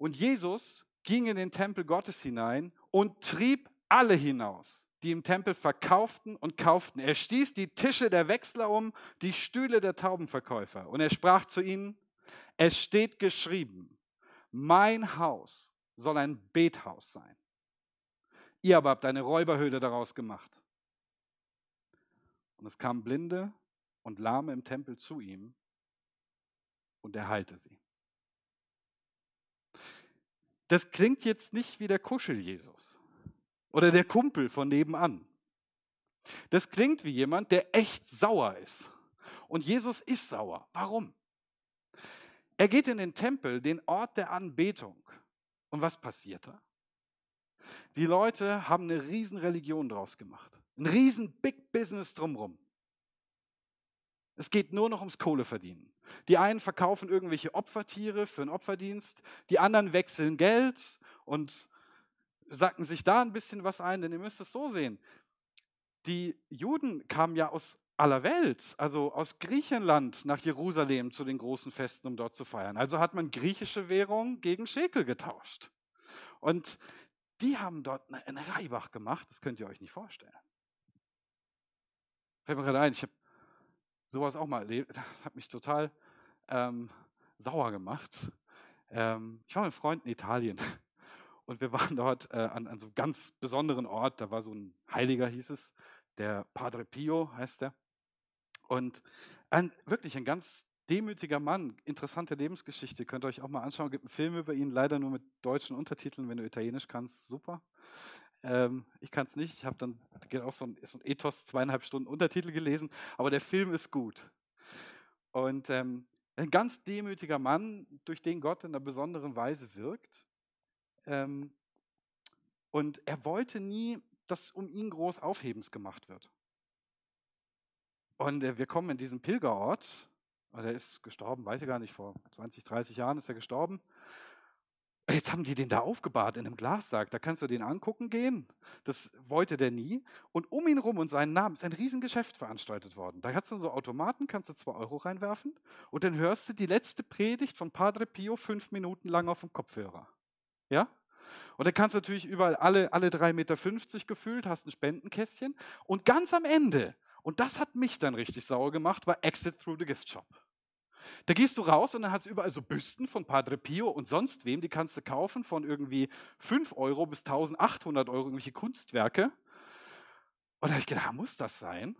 und 0.01 0.17
Jesus 0.17 0.87
ging 1.03 1.27
in 1.27 1.37
den 1.37 1.51
Tempel 1.51 1.85
Gottes 1.85 2.23
hinein 2.23 2.73
und 2.91 3.21
trieb 3.21 3.69
alle 3.91 4.15
hinaus, 4.15 4.89
die 5.03 5.13
im 5.13 5.23
Tempel 5.23 5.55
verkauften 5.55 6.37
und 6.37 6.57
kauften. 6.57 7.01
Er 7.01 7.15
stieß 7.15 7.55
die 7.55 7.69
Tische 7.69 8.11
der 8.11 8.29
Wechsler 8.29 8.69
um, 8.69 8.93
die 9.23 9.33
Stühle 9.33 9.81
der 9.81 9.97
Taubenverkäufer. 9.97 10.89
Und 10.89 11.01
er 11.01 11.11
sprach 11.11 11.47
zu 11.47 11.61
ihnen, 11.61 11.97
es 12.57 12.79
steht 12.79 13.19
geschrieben, 13.19 13.97
mein 14.53 15.17
Haus 15.17 15.73
soll 15.97 16.19
ein 16.19 16.41
Bethaus 16.53 17.13
sein. 17.13 17.37
Ihr 18.63 18.77
aber 18.77 18.91
habt 18.91 19.05
eine 19.05 19.23
Räuberhöhle 19.23 19.81
daraus 19.81 20.15
gemacht. 20.15 20.61
Und 22.59 22.67
es 22.67 22.77
kamen 22.77 23.03
Blinde 23.03 23.53
und 24.03 24.19
Lahme 24.19 24.53
im 24.53 24.65
Tempel 24.65 24.99
zu 24.99 25.21
ihm 25.21 25.55
und 27.01 27.17
er 27.17 27.29
heilte 27.29 27.57
sie. 27.57 27.79
Das 30.69 30.91
klingt 30.91 31.25
jetzt 31.25 31.55
nicht 31.55 31.81
wie 31.81 31.89
der 31.89 31.99
Kuschel-Jesus 31.99 33.00
oder 33.73 33.91
der 33.91 34.05
Kumpel 34.05 34.49
von 34.49 34.69
nebenan. 34.69 35.25
Das 36.51 36.69
klingt 36.69 37.05
wie 37.05 37.11
jemand, 37.11 37.51
der 37.51 37.75
echt 37.75 38.07
sauer 38.09 38.57
ist. 38.59 38.91
Und 39.49 39.65
Jesus 39.65 40.01
ist 40.03 40.29
sauer. 40.29 40.69
Warum? 40.73 41.13
Er 42.57 42.69
geht 42.69 42.89
in 42.89 42.99
den 42.99 43.15
Tempel, 43.15 43.61
den 43.61 43.81
Ort 43.87 44.17
der 44.17 44.31
Anbetung. 44.31 45.03
Und 45.71 45.81
was 45.81 46.01
passiert 46.01 46.47
da? 46.47 46.61
Die 47.97 48.07
Leute 48.07 48.69
haben 48.69 48.85
eine 48.85 49.03
riesen 49.07 49.39
Religion 49.39 49.89
draus 49.89 50.19
gemacht. 50.19 50.61
Ein 50.77 50.87
riesen 50.87 51.33
Big 51.33 51.73
Business 51.73 52.15
drumherum. 52.15 52.59
Es 54.37 54.51
geht 54.51 54.73
nur 54.73 54.89
noch 54.89 55.01
ums 55.01 55.19
Kohleverdienen. 55.19 55.93
Die 56.29 56.39
einen 56.39 56.61
verkaufen 56.61 57.09
irgendwelche 57.09 57.55
Opfertiere 57.55 58.27
für 58.27 58.43
einen 58.43 58.51
Opferdienst, 58.51 59.23
die 59.49 59.59
anderen 59.59 59.93
wechseln 59.93 60.37
Geld 60.37 60.99
und 61.25 61.69
sacken 62.51 62.85
sich 62.85 63.05
da 63.05 63.23
ein 63.23 63.33
bisschen 63.33 63.65
was 63.65 63.81
ein, 63.81 64.03
denn 64.03 64.13
ihr 64.13 64.19
müsst 64.19 64.41
es 64.41 64.53
so 64.53 64.69
sehen. 64.69 64.99
Die 66.07 66.39
Juden 66.49 67.07
kamen 67.09 67.37
ja 67.37 67.49
aus 67.49 67.79
aller 67.97 68.23
Welt, 68.23 68.75
also 68.79 69.13
aus 69.13 69.39
Griechenland 69.39 70.25
nach 70.25 70.39
Jerusalem 70.39 71.13
zu 71.13 71.25
den 71.25 71.39
großen 71.39 71.71
Festen, 71.71 72.07
um 72.07 72.17
dort 72.17 72.35
zu 72.35 72.45
feiern. 72.45 72.77
Also 72.77 72.99
hat 72.99 73.15
man 73.15 73.31
griechische 73.31 73.89
Währung 73.89 74.41
gegen 74.41 74.67
Schekel 74.67 75.05
getauscht. 75.05 75.71
Und 76.41 76.79
die 77.43 77.59
haben 77.59 77.83
dort 77.83 78.03
eine 78.27 78.47
Reibach 78.55 78.91
gemacht, 78.91 79.27
das 79.31 79.41
könnt 79.41 79.61
ihr 79.61 79.67
euch 79.67 79.81
nicht 79.81 79.93
vorstellen. 79.93 80.33
Fällt 82.45 82.59
mir 82.59 82.65
gerade 82.65 82.81
ein, 82.81 82.93
ich 82.93 83.03
habe 83.03 83.13
sowas 84.09 84.35
auch 84.35 84.47
mal 84.47 84.61
erlebt, 84.63 84.97
das 84.97 85.05
hat 85.25 85.37
mich 85.37 85.49
total 85.49 85.91
ähm, 86.49 86.91
sauer 87.39 87.71
gemacht. 87.71 88.33
Ähm, 88.89 89.43
ich 89.47 89.55
war 89.55 89.65
mit 89.65 89.75
Freunden 89.75 90.07
in 90.07 90.13
Italien 90.13 90.59
und 91.51 91.61
wir 91.61 91.73
waren 91.73 91.97
dort 91.97 92.33
äh, 92.33 92.37
an, 92.37 92.69
an 92.69 92.79
so 92.79 92.87
einem 92.87 92.95
ganz 92.95 93.33
besonderen 93.41 93.85
Ort, 93.85 94.21
da 94.21 94.31
war 94.31 94.41
so 94.41 94.55
ein 94.55 94.73
Heiliger, 94.95 95.27
hieß 95.27 95.51
es, 95.51 95.75
der 96.17 96.45
Padre 96.55 96.85
Pio 96.85 97.33
heißt 97.37 97.63
der. 97.63 97.75
Und 98.69 99.03
ein, 99.51 99.73
wirklich 99.85 100.17
ein 100.17 100.25
ganz 100.25 100.65
demütiger 100.89 101.41
Mann, 101.41 101.77
interessante 101.85 102.37
Lebensgeschichte, 102.37 103.05
könnt 103.05 103.25
ihr 103.25 103.29
euch 103.29 103.41
auch 103.41 103.49
mal 103.49 103.63
anschauen. 103.63 103.91
Gibt 103.91 104.05
einen 104.05 104.11
Film 104.11 104.37
über 104.37 104.55
ihn, 104.55 104.71
leider 104.71 105.01
nur 105.01 105.11
mit 105.11 105.23
deutschen 105.43 105.75
Untertiteln, 105.75 106.29
wenn 106.29 106.37
du 106.37 106.45
Italienisch 106.45 106.87
kannst, 106.87 107.27
super. 107.27 107.61
Ähm, 108.45 108.85
ich 109.01 109.11
kann 109.11 109.27
es 109.27 109.35
nicht, 109.35 109.55
ich 109.55 109.65
habe 109.65 109.77
dann 109.77 109.99
auch 110.43 110.55
so 110.55 110.67
ein, 110.67 110.77
so 110.85 110.99
ein, 110.99 111.05
Ethos, 111.05 111.47
zweieinhalb 111.47 111.83
Stunden 111.83 112.07
Untertitel 112.07 112.53
gelesen, 112.53 112.91
aber 113.19 113.29
der 113.29 113.41
Film 113.41 113.75
ist 113.75 113.91
gut. 113.91 114.31
Und 115.33 115.69
ähm, 115.69 116.07
ein 116.37 116.53
ganz 116.53 116.81
demütiger 116.85 117.41
Mann, 117.41 117.89
durch 118.05 118.23
den 118.23 118.41
Gott 118.41 118.63
in 118.63 118.71
einer 118.71 118.79
besonderen 118.79 119.35
Weise 119.35 119.75
wirkt. 119.75 120.30
Ähm, 121.11 121.51
und 122.71 123.03
er 123.05 123.25
wollte 123.25 123.59
nie, 123.59 123.99
dass 124.29 124.53
um 124.53 124.69
ihn 124.69 124.91
groß 124.91 125.19
Aufhebens 125.19 125.73
gemacht 125.73 126.09
wird. 126.09 126.31
Und 128.17 128.45
äh, 128.45 128.57
wir 128.57 128.67
kommen 128.67 128.91
in 128.91 128.97
diesen 128.97 129.21
Pilgerort, 129.21 130.09
er 130.53 130.73
ist 130.73 131.03
gestorben, 131.03 131.45
weiß 131.45 131.63
ich 131.63 131.67
gar 131.69 131.79
nicht, 131.79 131.93
vor 131.93 132.15
20, 132.33 132.65
30 132.65 132.97
Jahren 132.97 133.19
ist 133.19 133.29
er 133.29 133.35
gestorben. 133.35 133.81
Jetzt 135.11 135.33
haben 135.33 135.43
die 135.43 135.57
den 135.57 135.69
da 135.69 135.81
aufgebahrt 135.81 136.37
in 136.37 136.47
einem 136.47 136.57
Glassack. 136.57 137.11
Da 137.11 137.19
kannst 137.19 137.43
du 137.43 137.49
den 137.49 137.63
angucken 137.63 138.11
gehen. 138.11 138.47
Das 138.85 139.11
wollte 139.27 139.57
der 139.57 139.73
nie. 139.73 140.05
Und 140.31 140.53
um 140.53 140.69
ihn 140.69 140.79
rum 140.79 140.99
und 140.99 141.09
seinen 141.09 141.33
Namen 141.33 141.57
ist 141.57 141.65
ein 141.65 141.73
Riesengeschäft 141.73 142.37
veranstaltet 142.37 142.97
worden. 142.97 143.21
Da 143.21 143.33
hast 143.35 143.51
du 143.51 143.59
so 143.59 143.73
Automaten, 143.73 144.29
kannst 144.29 144.51
du 144.51 144.55
zwei 144.55 144.73
Euro 144.73 144.99
reinwerfen 144.99 145.55
und 145.91 146.05
dann 146.05 146.15
hörst 146.15 146.49
du 146.49 146.53
die 146.53 146.67
letzte 146.67 147.03
Predigt 147.03 147.57
von 147.57 147.73
Padre 147.73 148.07
Pio 148.07 148.37
fünf 148.37 148.71
Minuten 148.71 149.09
lang 149.09 149.29
auf 149.29 149.41
dem 149.41 149.53
Kopfhörer. 149.53 150.07
Ja? 150.69 150.89
Und 151.57 151.67
dann 151.67 151.75
kannst 151.75 151.95
du 151.95 151.99
natürlich 151.99 152.25
überall 152.25 152.57
alle, 152.57 152.93
alle 152.93 153.09
3,50 153.09 153.33
Meter 153.33 153.57
gefüllt, 154.07 154.47
hast 154.47 154.67
ein 154.67 154.71
Spendenkästchen. 154.71 155.55
Und 155.87 156.05
ganz 156.05 156.33
am 156.35 156.45
Ende 156.45 156.95
und 157.23 157.41
das 157.41 157.59
hat 157.59 157.75
mich 157.75 157.99
dann 157.99 158.15
richtig 158.15 158.45
sauer 158.45 158.73
gemacht, 158.73 159.07
war 159.07 159.19
Exit 159.23 159.59
Through 159.59 159.79
the 159.79 159.87
Gift 159.87 160.09
Shop. 160.09 160.27
Da 161.27 161.35
gehst 161.35 161.59
du 161.59 161.63
raus 161.63 161.95
und 161.95 162.03
dann 162.03 162.13
hat 162.13 162.23
es 162.23 162.27
überall 162.27 162.51
so 162.51 162.63
Büsten 162.63 163.09
von 163.09 163.25
Padre 163.25 163.57
Pio 163.57 163.89
und 163.89 164.09
sonst 164.09 164.45
wem, 164.45 164.61
die 164.61 164.69
kannst 164.69 164.97
du 164.97 165.03
kaufen 165.03 165.45
von 165.45 165.65
irgendwie 165.65 166.09
5 166.39 166.75
Euro 166.77 167.07
bis 167.07 167.21
1800 167.21 168.09
Euro, 168.09 168.25
irgendwelche 168.25 168.53
Kunstwerke. 168.53 169.33
Und 170.61 170.69
da 170.69 170.71
habe 170.71 170.81
ich 170.81 170.87
gedacht, 170.87 171.09
ah, 171.09 171.13
muss 171.13 171.37
das 171.37 171.59
sein? 171.59 171.97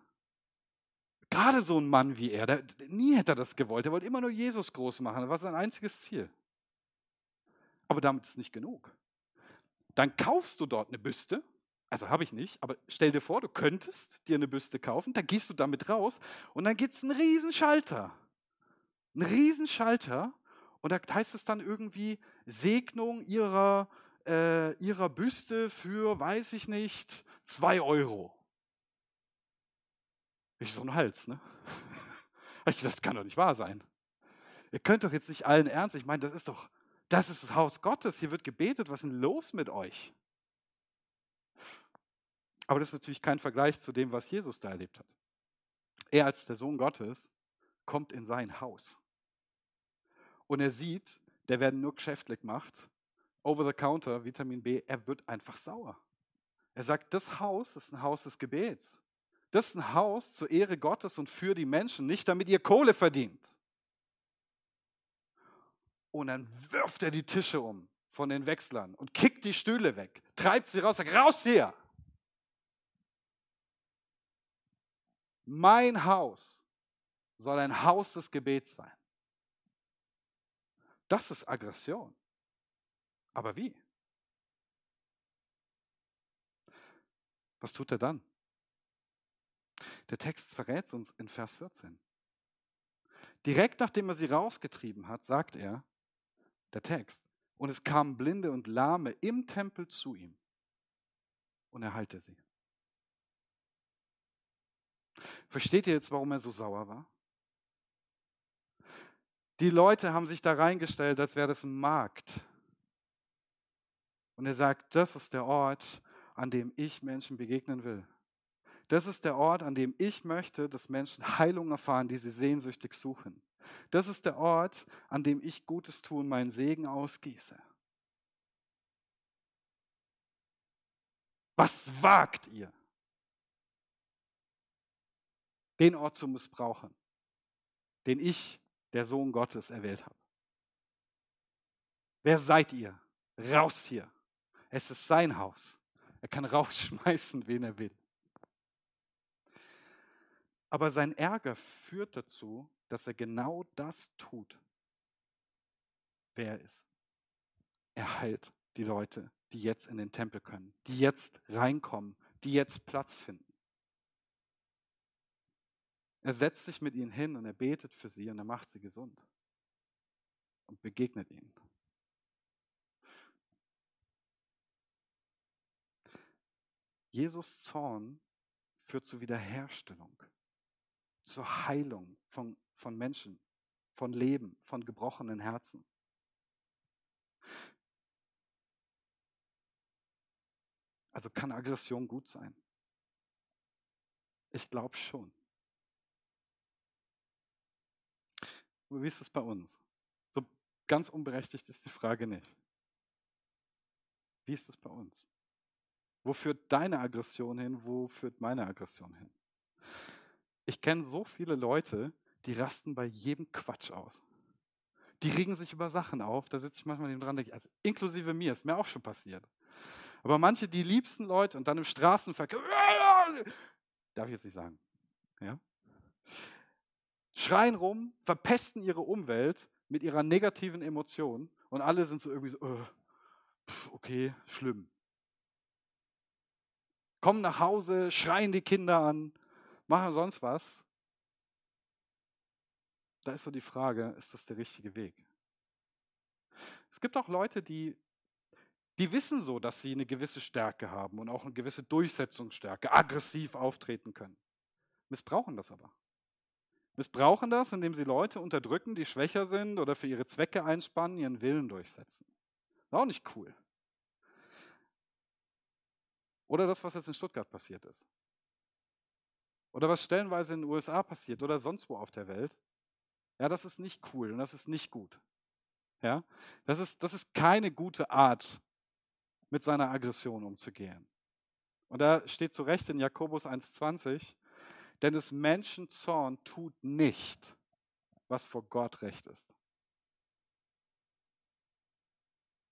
Gerade 1.31 1.63
so 1.63 1.79
ein 1.79 1.89
Mann 1.89 2.19
wie 2.19 2.31
er, 2.31 2.47
der, 2.47 2.63
nie 2.89 3.17
hätte 3.17 3.33
er 3.33 3.37
das 3.37 3.57
gewollt. 3.57 3.87
Er 3.87 3.93
wollte 3.93 4.07
immer 4.07 4.21
nur 4.21 4.31
Jesus 4.31 4.73
groß 4.73 5.01
machen. 5.01 5.21
Das 5.21 5.31
war 5.31 5.39
sein 5.39 5.55
einziges 5.55 6.01
Ziel. 6.01 6.29
Aber 7.89 8.01
damit 8.01 8.27
ist 8.27 8.37
nicht 8.37 8.53
genug. 8.53 8.93
Dann 9.95 10.17
kaufst 10.17 10.61
du 10.61 10.67
dort 10.67 10.89
eine 10.89 10.99
Büste 10.99 11.43
also 11.91 12.09
habe 12.09 12.23
ich 12.23 12.33
nicht, 12.33 12.63
aber 12.63 12.77
stell 12.87 13.11
dir 13.11 13.21
vor, 13.21 13.41
du 13.41 13.49
könntest 13.49 14.27
dir 14.29 14.37
eine 14.37 14.47
Büste 14.47 14.79
kaufen, 14.79 15.13
da 15.13 15.23
gehst 15.23 15.51
du 15.51 15.55
damit 15.55 15.89
raus 15.89 16.21
und 16.55 16.63
dann 16.63 16.77
gibt 16.77 16.95
es 16.95 17.03
einen 17.03 17.13
riesen 17.13 17.53
Schalter. 17.53 18.13
Einen 19.15 19.27
riesen 19.27 19.67
Schalter 19.67 20.33
und 20.83 20.93
da 20.93 21.01
heißt 21.13 21.35
es 21.35 21.45
dann 21.45 21.59
irgendwie 21.59 22.21
Segnung 22.47 23.25
ihrer, 23.27 23.89
äh, 24.25 24.75
ihrer 24.75 25.09
Büste 25.09 25.69
für, 25.69 26.21
weiß 26.21 26.53
ich 26.53 26.69
nicht, 26.69 27.25
zwei 27.45 27.81
Euro. 27.81 28.33
Ich 30.61 30.73
so 30.73 30.83
ein 30.83 30.95
Hals, 30.95 31.27
ne? 31.27 31.41
Das 32.83 33.03
kann 33.03 33.17
doch 33.17 33.25
nicht 33.25 33.37
wahr 33.37 33.57
sein. 33.57 33.83
Ihr 34.71 34.79
könnt 34.79 35.03
doch 35.03 35.13
jetzt 35.13 35.29
nicht 35.29 35.45
allen 35.45 35.67
ernst, 35.67 35.97
ich 35.97 36.07
meine, 36.07 36.21
das 36.21 36.35
ist 36.35 36.47
doch, 36.47 36.69
das 37.11 37.29
ist 37.29 37.43
das 37.43 37.55
Haus 37.55 37.83
Gottes, 37.83 38.19
hier 38.21 38.31
wird 38.31 38.45
gebetet, 38.45 38.89
was 38.89 39.03
ist 39.03 39.11
denn 39.11 39.21
los 39.21 39.53
mit 39.53 39.69
euch? 39.69 40.15
Aber 42.69 42.79
das 42.79 42.91
ist 42.91 42.93
natürlich 42.95 43.21
kein 43.21 43.41
Vergleich 43.41 43.81
zu 43.81 43.91
dem, 43.91 44.13
was 44.13 44.31
Jesus 44.31 44.61
da 44.61 44.71
erlebt 44.71 44.99
hat. 45.01 45.07
Er 46.13 46.25
als 46.25 46.47
der 46.47 46.55
Sohn 46.55 46.79
Gottes 46.79 47.29
kommt 47.85 48.13
in 48.13 48.25
sein 48.25 48.61
Haus. 48.61 49.01
Und 50.47 50.61
er 50.61 50.71
sieht, 50.71 51.21
der 51.49 51.59
werden 51.59 51.81
nur 51.81 51.97
geschäftlich 51.97 52.41
gemacht, 52.41 52.89
over 53.43 53.67
the 53.67 53.73
counter, 53.73 54.25
Vitamin 54.25 54.63
B, 54.63 54.83
er 54.87 55.05
wird 55.09 55.29
einfach 55.29 55.57
sauer. 55.57 55.99
Er 56.75 56.85
sagt, 56.85 57.13
das 57.13 57.41
Haus 57.41 57.75
ist 57.75 57.93
ein 57.93 58.03
Haus 58.03 58.23
des 58.23 58.39
Gebets. 58.39 59.01
Das 59.51 59.71
ist 59.71 59.75
ein 59.75 59.95
Haus 59.95 60.33
zur 60.33 60.49
Ehre 60.49 60.79
Gottes 60.79 61.19
und 61.19 61.29
für 61.29 61.57
die 61.57 61.67
Menschen, 61.67 62.07
nicht 62.07 62.29
damit 62.29 62.49
ihr 62.49 62.61
Kohle 62.61 62.95
verdient. 62.95 63.53
Und 66.11 66.27
dann 66.27 66.49
wirft 66.71 67.03
er 67.03 67.11
die 67.11 67.23
Tische 67.23 67.61
um 67.61 67.89
von 68.11 68.29
den 68.29 68.47
Wechslern 68.47 68.95
und 68.95 69.15
kickt 69.15 69.45
die 69.45 69.53
Stühle 69.53 69.97
weg, 69.97 70.23
treibt 70.35 70.69
sie 70.69 70.81
raus, 70.81 70.97
sagt, 70.97 71.13
raus 71.13 71.43
hier! 71.43 71.73
Mein 75.45 76.05
Haus 76.05 76.63
soll 77.39 77.59
ein 77.59 77.83
Haus 77.83 78.13
des 78.13 78.31
Gebets 78.31 78.75
sein. 78.75 78.93
Das 81.09 81.31
ist 81.31 81.49
Aggression. 81.49 82.15
Aber 83.33 83.57
wie? 83.57 83.75
Was 87.61 87.73
tut 87.73 87.91
er 87.91 87.99
dann? 87.99 88.23
Der 90.11 90.19
Text 90.19 90.55
verrät 90.55 90.93
uns 90.95 91.13
in 91.19 91.29
Vers 91.29 91.55
14. 91.55 91.99
Direkt 93.47 93.81
nachdem 93.81 94.09
er 94.09 94.15
sie 94.15 94.27
rausgetrieben 94.27 95.09
hat, 95.09 95.25
sagt 95.25 95.57
er, 95.57 95.85
der 96.73 96.83
Text, 96.83 97.21
und 97.57 97.69
es 97.69 97.85
kamen 97.85 98.17
Blinde 98.17 98.51
und 98.51 98.67
Lahme 98.67 99.11
im 99.21 99.47
Tempel 99.47 99.87
zu 99.87 100.15
ihm 100.15 100.35
und 101.71 101.83
er 101.83 101.95
heilte 101.95 102.21
sie. 102.21 102.37
Versteht 105.49 105.87
ihr 105.87 105.95
jetzt, 105.95 106.11
warum 106.11 106.33
er 106.33 106.39
so 106.39 106.51
sauer 106.51 106.89
war? 106.89 107.07
Die 109.61 109.71
Leute 109.71 110.13
haben 110.13 110.27
sich 110.27 110.41
da 110.41 110.55
reingestellt, 110.55 111.21
als 111.21 111.37
wäre 111.37 111.49
das 111.49 111.65
ein 111.65 111.75
Markt. 111.75 112.41
Und 114.37 114.47
er 114.47 114.55
sagt, 114.55 114.95
das 114.95 115.17
ist 115.17 115.35
der 115.35 115.45
Ort, 115.45 116.01
an 116.35 116.51
dem 116.51 116.73
ich 116.77 117.03
Menschen 117.03 117.37
begegnen 117.37 117.85
will. 117.85 118.07
Das 118.89 119.07
ist 119.07 119.25
der 119.25 119.37
Ort, 119.37 119.63
an 119.63 119.75
dem 119.75 119.95
ich 119.99 120.25
möchte, 120.25 120.69
dass 120.69 120.89
Menschen 120.89 121.23
Heilung 121.39 121.71
erfahren, 121.71 122.09
die 122.09 122.17
sie 122.17 122.31
sehnsüchtig 122.31 122.95
suchen. 122.95 123.43
Das 123.91 124.07
ist 124.07 124.27
der 124.27 124.37
Ort, 124.37 124.87
an 125.09 125.23
dem 125.23 125.43
ich 125.43 125.67
Gutes 125.67 126.03
tun, 126.03 126.29
meinen 126.29 126.51
Segen 126.51 126.87
ausgieße. 126.87 127.61
Was 131.57 132.03
wagt 132.03 132.47
ihr? 132.49 132.73
Den 135.79 135.95
Ort 135.95 136.17
zu 136.17 136.29
missbrauchen, 136.29 136.95
den 138.07 138.19
ich, 138.19 138.61
der 138.93 139.05
Sohn 139.05 139.33
Gottes, 139.33 139.71
erwählt 139.71 140.05
habe. 140.05 140.17
Wer 142.23 142.39
seid 142.39 142.73
ihr? 142.73 142.99
Raus 143.39 143.85
hier. 143.85 144.11
Es 144.69 144.91
ist 144.91 145.07
sein 145.07 145.37
Haus. 145.37 145.79
Er 146.21 146.29
kann 146.29 146.45
rausschmeißen, 146.45 147.47
wen 147.47 147.65
er 147.65 147.79
will. 147.79 147.95
Aber 150.71 150.91
sein 150.91 151.17
Ärger 151.17 151.57
führt 151.57 152.17
dazu, 152.17 152.69
dass 152.91 153.07
er 153.07 153.15
genau 153.15 153.65
das 153.77 154.11
tut, 154.19 154.61
wer 156.35 156.53
er 156.53 156.61
ist. 156.61 156.87
Er 157.95 158.21
heilt 158.21 158.53
die 158.77 158.85
Leute, 158.85 159.31
die 159.53 159.63
jetzt 159.63 159.87
in 159.87 159.97
den 159.97 160.13
Tempel 160.13 160.41
können, 160.41 160.75
die 160.87 160.99
jetzt 160.99 161.41
reinkommen, 161.49 162.17
die 162.45 162.53
jetzt 162.53 162.85
Platz 162.87 163.17
finden. 163.17 163.45
Er 166.23 166.35
setzt 166.35 166.67
sich 166.67 166.83
mit 166.83 166.95
ihnen 166.95 167.11
hin 167.11 167.37
und 167.37 167.47
er 167.47 167.53
betet 167.53 167.95
für 167.95 168.09
sie 168.09 168.29
und 168.29 168.39
er 168.39 168.45
macht 168.45 168.71
sie 168.71 168.81
gesund 168.81 169.27
und 170.67 170.83
begegnet 170.83 171.31
ihnen. 171.31 171.53
Jesus 177.11 177.61
Zorn 177.61 178.21
führt 178.87 179.07
zur 179.07 179.21
Wiederherstellung, 179.21 180.23
zur 181.25 181.67
Heilung 181.67 182.17
von, 182.29 182.57
von 182.81 182.97
Menschen, 182.97 183.39
von 183.95 184.13
Leben, 184.13 184.57
von 184.65 184.85
gebrochenen 184.85 185.39
Herzen. 185.39 185.85
Also 191.13 191.29
kann 191.29 191.53
Aggression 191.53 192.09
gut 192.09 192.27
sein? 192.27 192.55
Ich 194.53 194.69
glaube 194.69 194.97
schon. 194.97 195.31
wie 198.89 199.07
ist 199.07 199.21
es 199.21 199.31
bei 199.31 199.41
uns? 199.41 199.79
So 200.35 200.45
ganz 200.89 201.09
unberechtigt 201.11 201.69
ist 201.69 201.85
die 201.85 201.91
Frage 201.91 202.27
nicht. 202.27 202.53
Wie 204.47 204.55
ist 204.55 204.69
es 204.69 204.77
bei 204.77 204.91
uns? 204.91 205.29
Wo 206.25 206.33
führt 206.33 206.61
deine 206.73 206.99
Aggression 206.99 207.59
hin? 207.59 207.85
Wo 207.85 208.09
führt 208.09 208.41
meine 208.41 208.67
Aggression 208.67 209.15
hin? 209.15 209.31
Ich 210.67 210.81
kenne 210.81 211.05
so 211.05 211.25
viele 211.25 211.55
Leute, 211.55 212.13
die 212.47 212.53
rasten 212.53 212.95
bei 212.95 213.05
jedem 213.05 213.51
Quatsch 213.53 213.91
aus. 213.91 214.23
Die 215.23 215.31
regen 215.31 215.55
sich 215.55 215.73
über 215.73 215.91
Sachen 215.91 216.23
auf, 216.23 216.49
da 216.49 216.59
sitze 216.59 216.81
ich 216.81 216.87
manchmal 216.87 217.09
neben 217.09 217.21
dran, 217.21 217.39
also 217.39 217.69
inklusive 217.83 218.33
mir, 218.33 218.53
ist 218.53 218.65
mir 218.65 218.77
auch 218.77 218.87
schon 218.87 219.03
passiert. 219.03 219.47
Aber 220.23 220.39
manche, 220.39 220.69
die 220.69 220.83
liebsten 220.83 221.25
Leute 221.25 221.59
und 221.59 221.69
dann 221.69 221.79
im 221.79 221.85
Straßenverkehr, 221.85 222.59
darf 224.15 224.27
ich 224.27 224.33
jetzt 224.33 224.45
nicht 224.45 224.55
sagen, 224.55 224.79
ja? 225.41 225.59
schreien 227.35 227.75
rum, 227.75 228.13
verpesten 228.23 228.83
ihre 228.83 229.01
Umwelt 229.01 229.69
mit 229.89 230.03
ihrer 230.03 230.23
negativen 230.23 230.83
Emotion 230.83 231.51
und 231.69 231.81
alle 231.81 232.05
sind 232.07 232.23
so 232.23 232.31
irgendwie 232.31 232.51
so, 232.51 232.61
uh, 232.61 232.85
okay, 233.93 234.35
schlimm 234.47 234.89
kommen 237.21 237.41
nach 237.41 237.61
Hause, 237.61 238.11
schreien 238.11 238.53
die 238.53 238.63
Kinder 238.63 238.99
an, 239.01 239.33
machen 239.87 240.13
sonst 240.13 240.43
was. 240.43 240.85
Da 243.25 243.33
ist 243.33 243.45
so 243.45 243.51
die 243.51 243.61
Frage, 243.61 244.15
ist 244.19 244.33
das 244.33 244.45
der 244.45 244.57
richtige 244.57 244.95
Weg? 244.95 245.15
Es 246.91 247.01
gibt 247.01 247.17
auch 247.17 247.29
Leute, 247.29 247.63
die, 247.63 247.97
die 248.99 249.13
wissen 249.13 249.43
so, 249.43 249.59
dass 249.59 249.81
sie 249.83 249.93
eine 249.93 250.07
gewisse 250.07 250.41
Stärke 250.41 250.91
haben 250.91 251.19
und 251.19 251.29
auch 251.29 251.45
eine 251.45 251.53
gewisse 251.53 251.83
Durchsetzungsstärke, 251.83 252.93
aggressiv 252.93 253.55
auftreten 253.55 254.15
können. 254.15 254.37
Missbrauchen 255.09 255.57
das 255.57 255.71
aber. 255.71 255.93
Missbrauchen 256.97 257.51
das, 257.51 257.73
indem 257.73 257.95
sie 257.95 258.05
Leute 258.05 258.41
unterdrücken, 258.41 258.95
die 258.95 259.07
schwächer 259.07 259.47
sind 259.47 259.79
oder 259.79 259.95
für 259.95 260.07
ihre 260.07 260.27
Zwecke 260.27 260.65
einspannen, 260.65 261.19
ihren 261.19 261.41
Willen 261.41 261.69
durchsetzen. 261.69 262.27
Ist 262.85 262.95
auch 262.95 263.07
nicht 263.07 263.25
cool. 263.37 263.55
Oder 266.49 266.67
das, 266.67 266.83
was 266.83 266.95
jetzt 266.95 267.07
in 267.07 267.15
Stuttgart 267.15 267.49
passiert 267.49 267.85
ist. 267.85 268.05
Oder 269.73 269.89
was 269.89 270.03
stellenweise 270.03 270.55
in 270.55 270.63
den 270.63 270.71
USA 270.71 271.03
passiert 271.03 271.43
oder 271.43 271.59
sonst 271.59 271.89
wo 271.89 271.97
auf 271.97 272.11
der 272.11 272.27
Welt. 272.27 272.53
Ja, 273.41 273.49
das 273.49 273.65
ist 273.65 273.79
nicht 273.81 274.01
cool 274.13 274.31
und 274.33 274.39
das 274.39 274.55
ist 274.55 274.69
nicht 274.69 274.91
gut. 274.91 275.19
Ja, 276.03 276.23
das 276.67 276.79
ist, 276.79 277.03
das 277.03 277.15
ist 277.15 277.35
keine 277.35 277.73
gute 277.73 278.11
Art, 278.11 278.61
mit 279.49 279.65
seiner 279.65 279.91
Aggression 279.91 280.45
umzugehen. 280.45 281.07
Und 281.89 282.01
da 282.01 282.27
steht 282.29 282.55
zu 282.55 282.63
Recht 282.63 282.89
in 282.89 283.01
Jakobus 283.01 283.47
1,20, 283.47 284.35
denn 285.03 285.15
des 285.15 285.33
Menschen 285.33 285.89
Zorn 285.89 286.39
tut 286.45 286.75
nicht, 286.85 287.57
was 288.29 288.45
vor 288.45 288.63
Gott 288.65 289.03
recht 289.03 289.27
ist. 289.27 289.53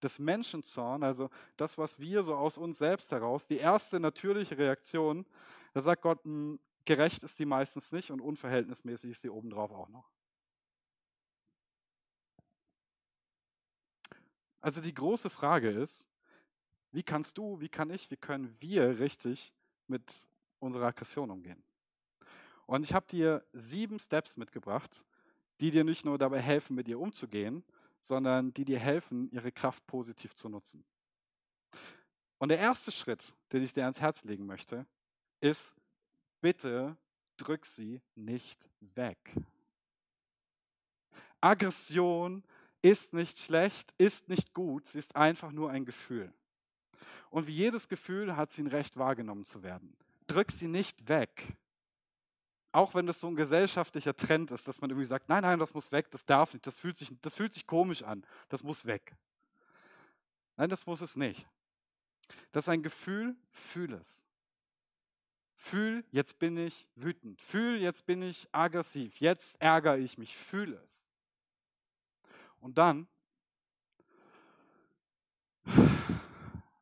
des 0.03 0.21
Menschenzorn, 0.21 1.03
also 1.03 1.29
das, 1.57 1.77
was 1.77 1.99
wir 1.99 2.23
so 2.23 2.37
aus 2.37 2.57
uns 2.57 2.79
selbst 2.79 3.11
heraus, 3.11 3.47
die 3.47 3.57
erste 3.57 3.99
natürliche 3.99 4.57
Reaktion, 4.57 5.27
da 5.75 5.81
sagt 5.81 6.03
Gott, 6.03 6.23
hm, 6.23 6.61
gerecht 6.85 7.25
ist 7.25 7.37
die 7.39 7.47
meistens 7.47 7.91
nicht 7.91 8.13
und 8.13 8.21
unverhältnismäßig 8.21 9.11
ist 9.11 9.23
sie 9.23 9.31
obendrauf 9.31 9.73
auch 9.73 9.89
noch. 9.89 10.09
Also 14.69 14.83
die 14.83 14.93
große 14.93 15.31
Frage 15.31 15.71
ist, 15.71 16.11
wie 16.93 17.03
kannst 17.03 17.39
du, 17.39 17.59
wie 17.59 17.71
kann 17.71 17.89
ich, 17.89 18.11
wie 18.11 18.19
können 18.19 18.55
wir 18.61 18.99
richtig 18.99 19.55
mit 19.87 20.29
unserer 20.59 20.89
Aggression 20.89 21.31
umgehen? 21.31 21.65
Und 22.67 22.83
ich 22.83 22.93
habe 22.93 23.07
dir 23.07 23.47
sieben 23.55 23.99
Steps 23.99 24.37
mitgebracht, 24.37 25.07
die 25.63 25.71
dir 25.71 25.85
nicht 25.85 26.05
nur 26.05 26.19
dabei 26.19 26.43
helfen, 26.43 26.77
mit 26.77 26.87
ihr 26.87 27.01
umzugehen, 27.01 27.65
sondern 28.03 28.53
die 28.53 28.67
dir 28.67 28.79
helfen, 28.79 29.31
ihre 29.31 29.53
Kraft 29.53 29.87
positiv 29.87 30.35
zu 30.35 30.51
nutzen. 30.51 30.85
Und 32.37 32.51
der 32.51 32.59
erste 32.59 32.93
Schritt, 32.93 33.35
den 33.53 33.63
ich 33.63 33.73
dir 33.73 33.85
ans 33.85 34.03
Herz 34.03 34.25
legen 34.25 34.45
möchte, 34.45 34.85
ist, 35.41 35.75
bitte 36.43 36.95
drück 37.39 37.65
sie 37.65 38.03
nicht 38.15 38.69
weg. 38.81 39.35
Aggression 41.41 42.45
ist 42.83 43.13
nicht 43.13 43.39
schlecht, 43.39 43.93
ist 43.99 44.29
nicht 44.29 44.55
gut, 44.55 44.87
sie 44.89 44.99
ist 44.99 45.17
einfach 45.17 45.53
nur 45.53 45.71
ein 45.71 45.85
Gefühl. 45.85 46.33
Und 47.31 47.47
wie 47.47 47.53
jedes 47.53 47.89
Gefühl 47.89 48.37
hat 48.37 48.53
sie 48.53 48.63
ein 48.63 48.69
Recht 48.69 48.97
wahrgenommen 48.97 49.45
zu 49.45 49.63
werden. 49.63 49.97
Drück 50.27 50.51
sie 50.53 50.69
nicht 50.69 51.09
weg. 51.09 51.57
Auch 52.73 52.95
wenn 52.95 53.07
das 53.07 53.21
so 53.21 53.29
ein 53.29 53.37
gesellschaftlicher 53.37 54.15
Trend 54.15 54.51
ist, 54.51 54.69
dass 54.69 54.81
man 54.81 54.91
irgendwie 54.91 55.07
sagt, 55.07 55.29
nein, 55.29 55.43
nein, 55.43 55.59
das 55.59 55.75
muss 55.75 55.91
weg, 55.91 56.11
das 56.11 56.25
darf 56.25 56.53
nicht, 56.53 56.67
das 56.67 56.79
fühlt 56.79 56.99
sich, 56.99 57.11
das 57.21 57.35
fühlt 57.35 57.55
sich 57.55 57.67
komisch 57.67 58.03
an, 58.03 58.25
das 58.49 58.63
muss 58.63 58.85
weg. 58.85 59.17
Nein, 60.57 60.69
das 60.69 60.87
muss 60.87 61.01
es 61.01 61.17
nicht. 61.17 61.47
Das 62.53 62.65
ist 62.65 62.69
ein 62.69 62.83
Gefühl, 62.83 63.37
fühl 63.51 63.95
es. 63.95 64.25
Fühl, 65.55 66.05
jetzt 66.13 66.39
bin 66.39 66.57
ich 66.57 66.89
wütend. 66.95 67.41
Fühl, 67.41 67.81
jetzt 67.81 68.07
bin 68.07 68.23
ich 68.23 68.49
aggressiv. 68.53 69.19
Jetzt 69.21 69.61
ärgere 69.61 69.99
ich 69.99 70.19
mich. 70.19 70.37
Fühl 70.37 70.75
es. 70.75 71.08
Und 72.61 72.79
dann 72.79 73.09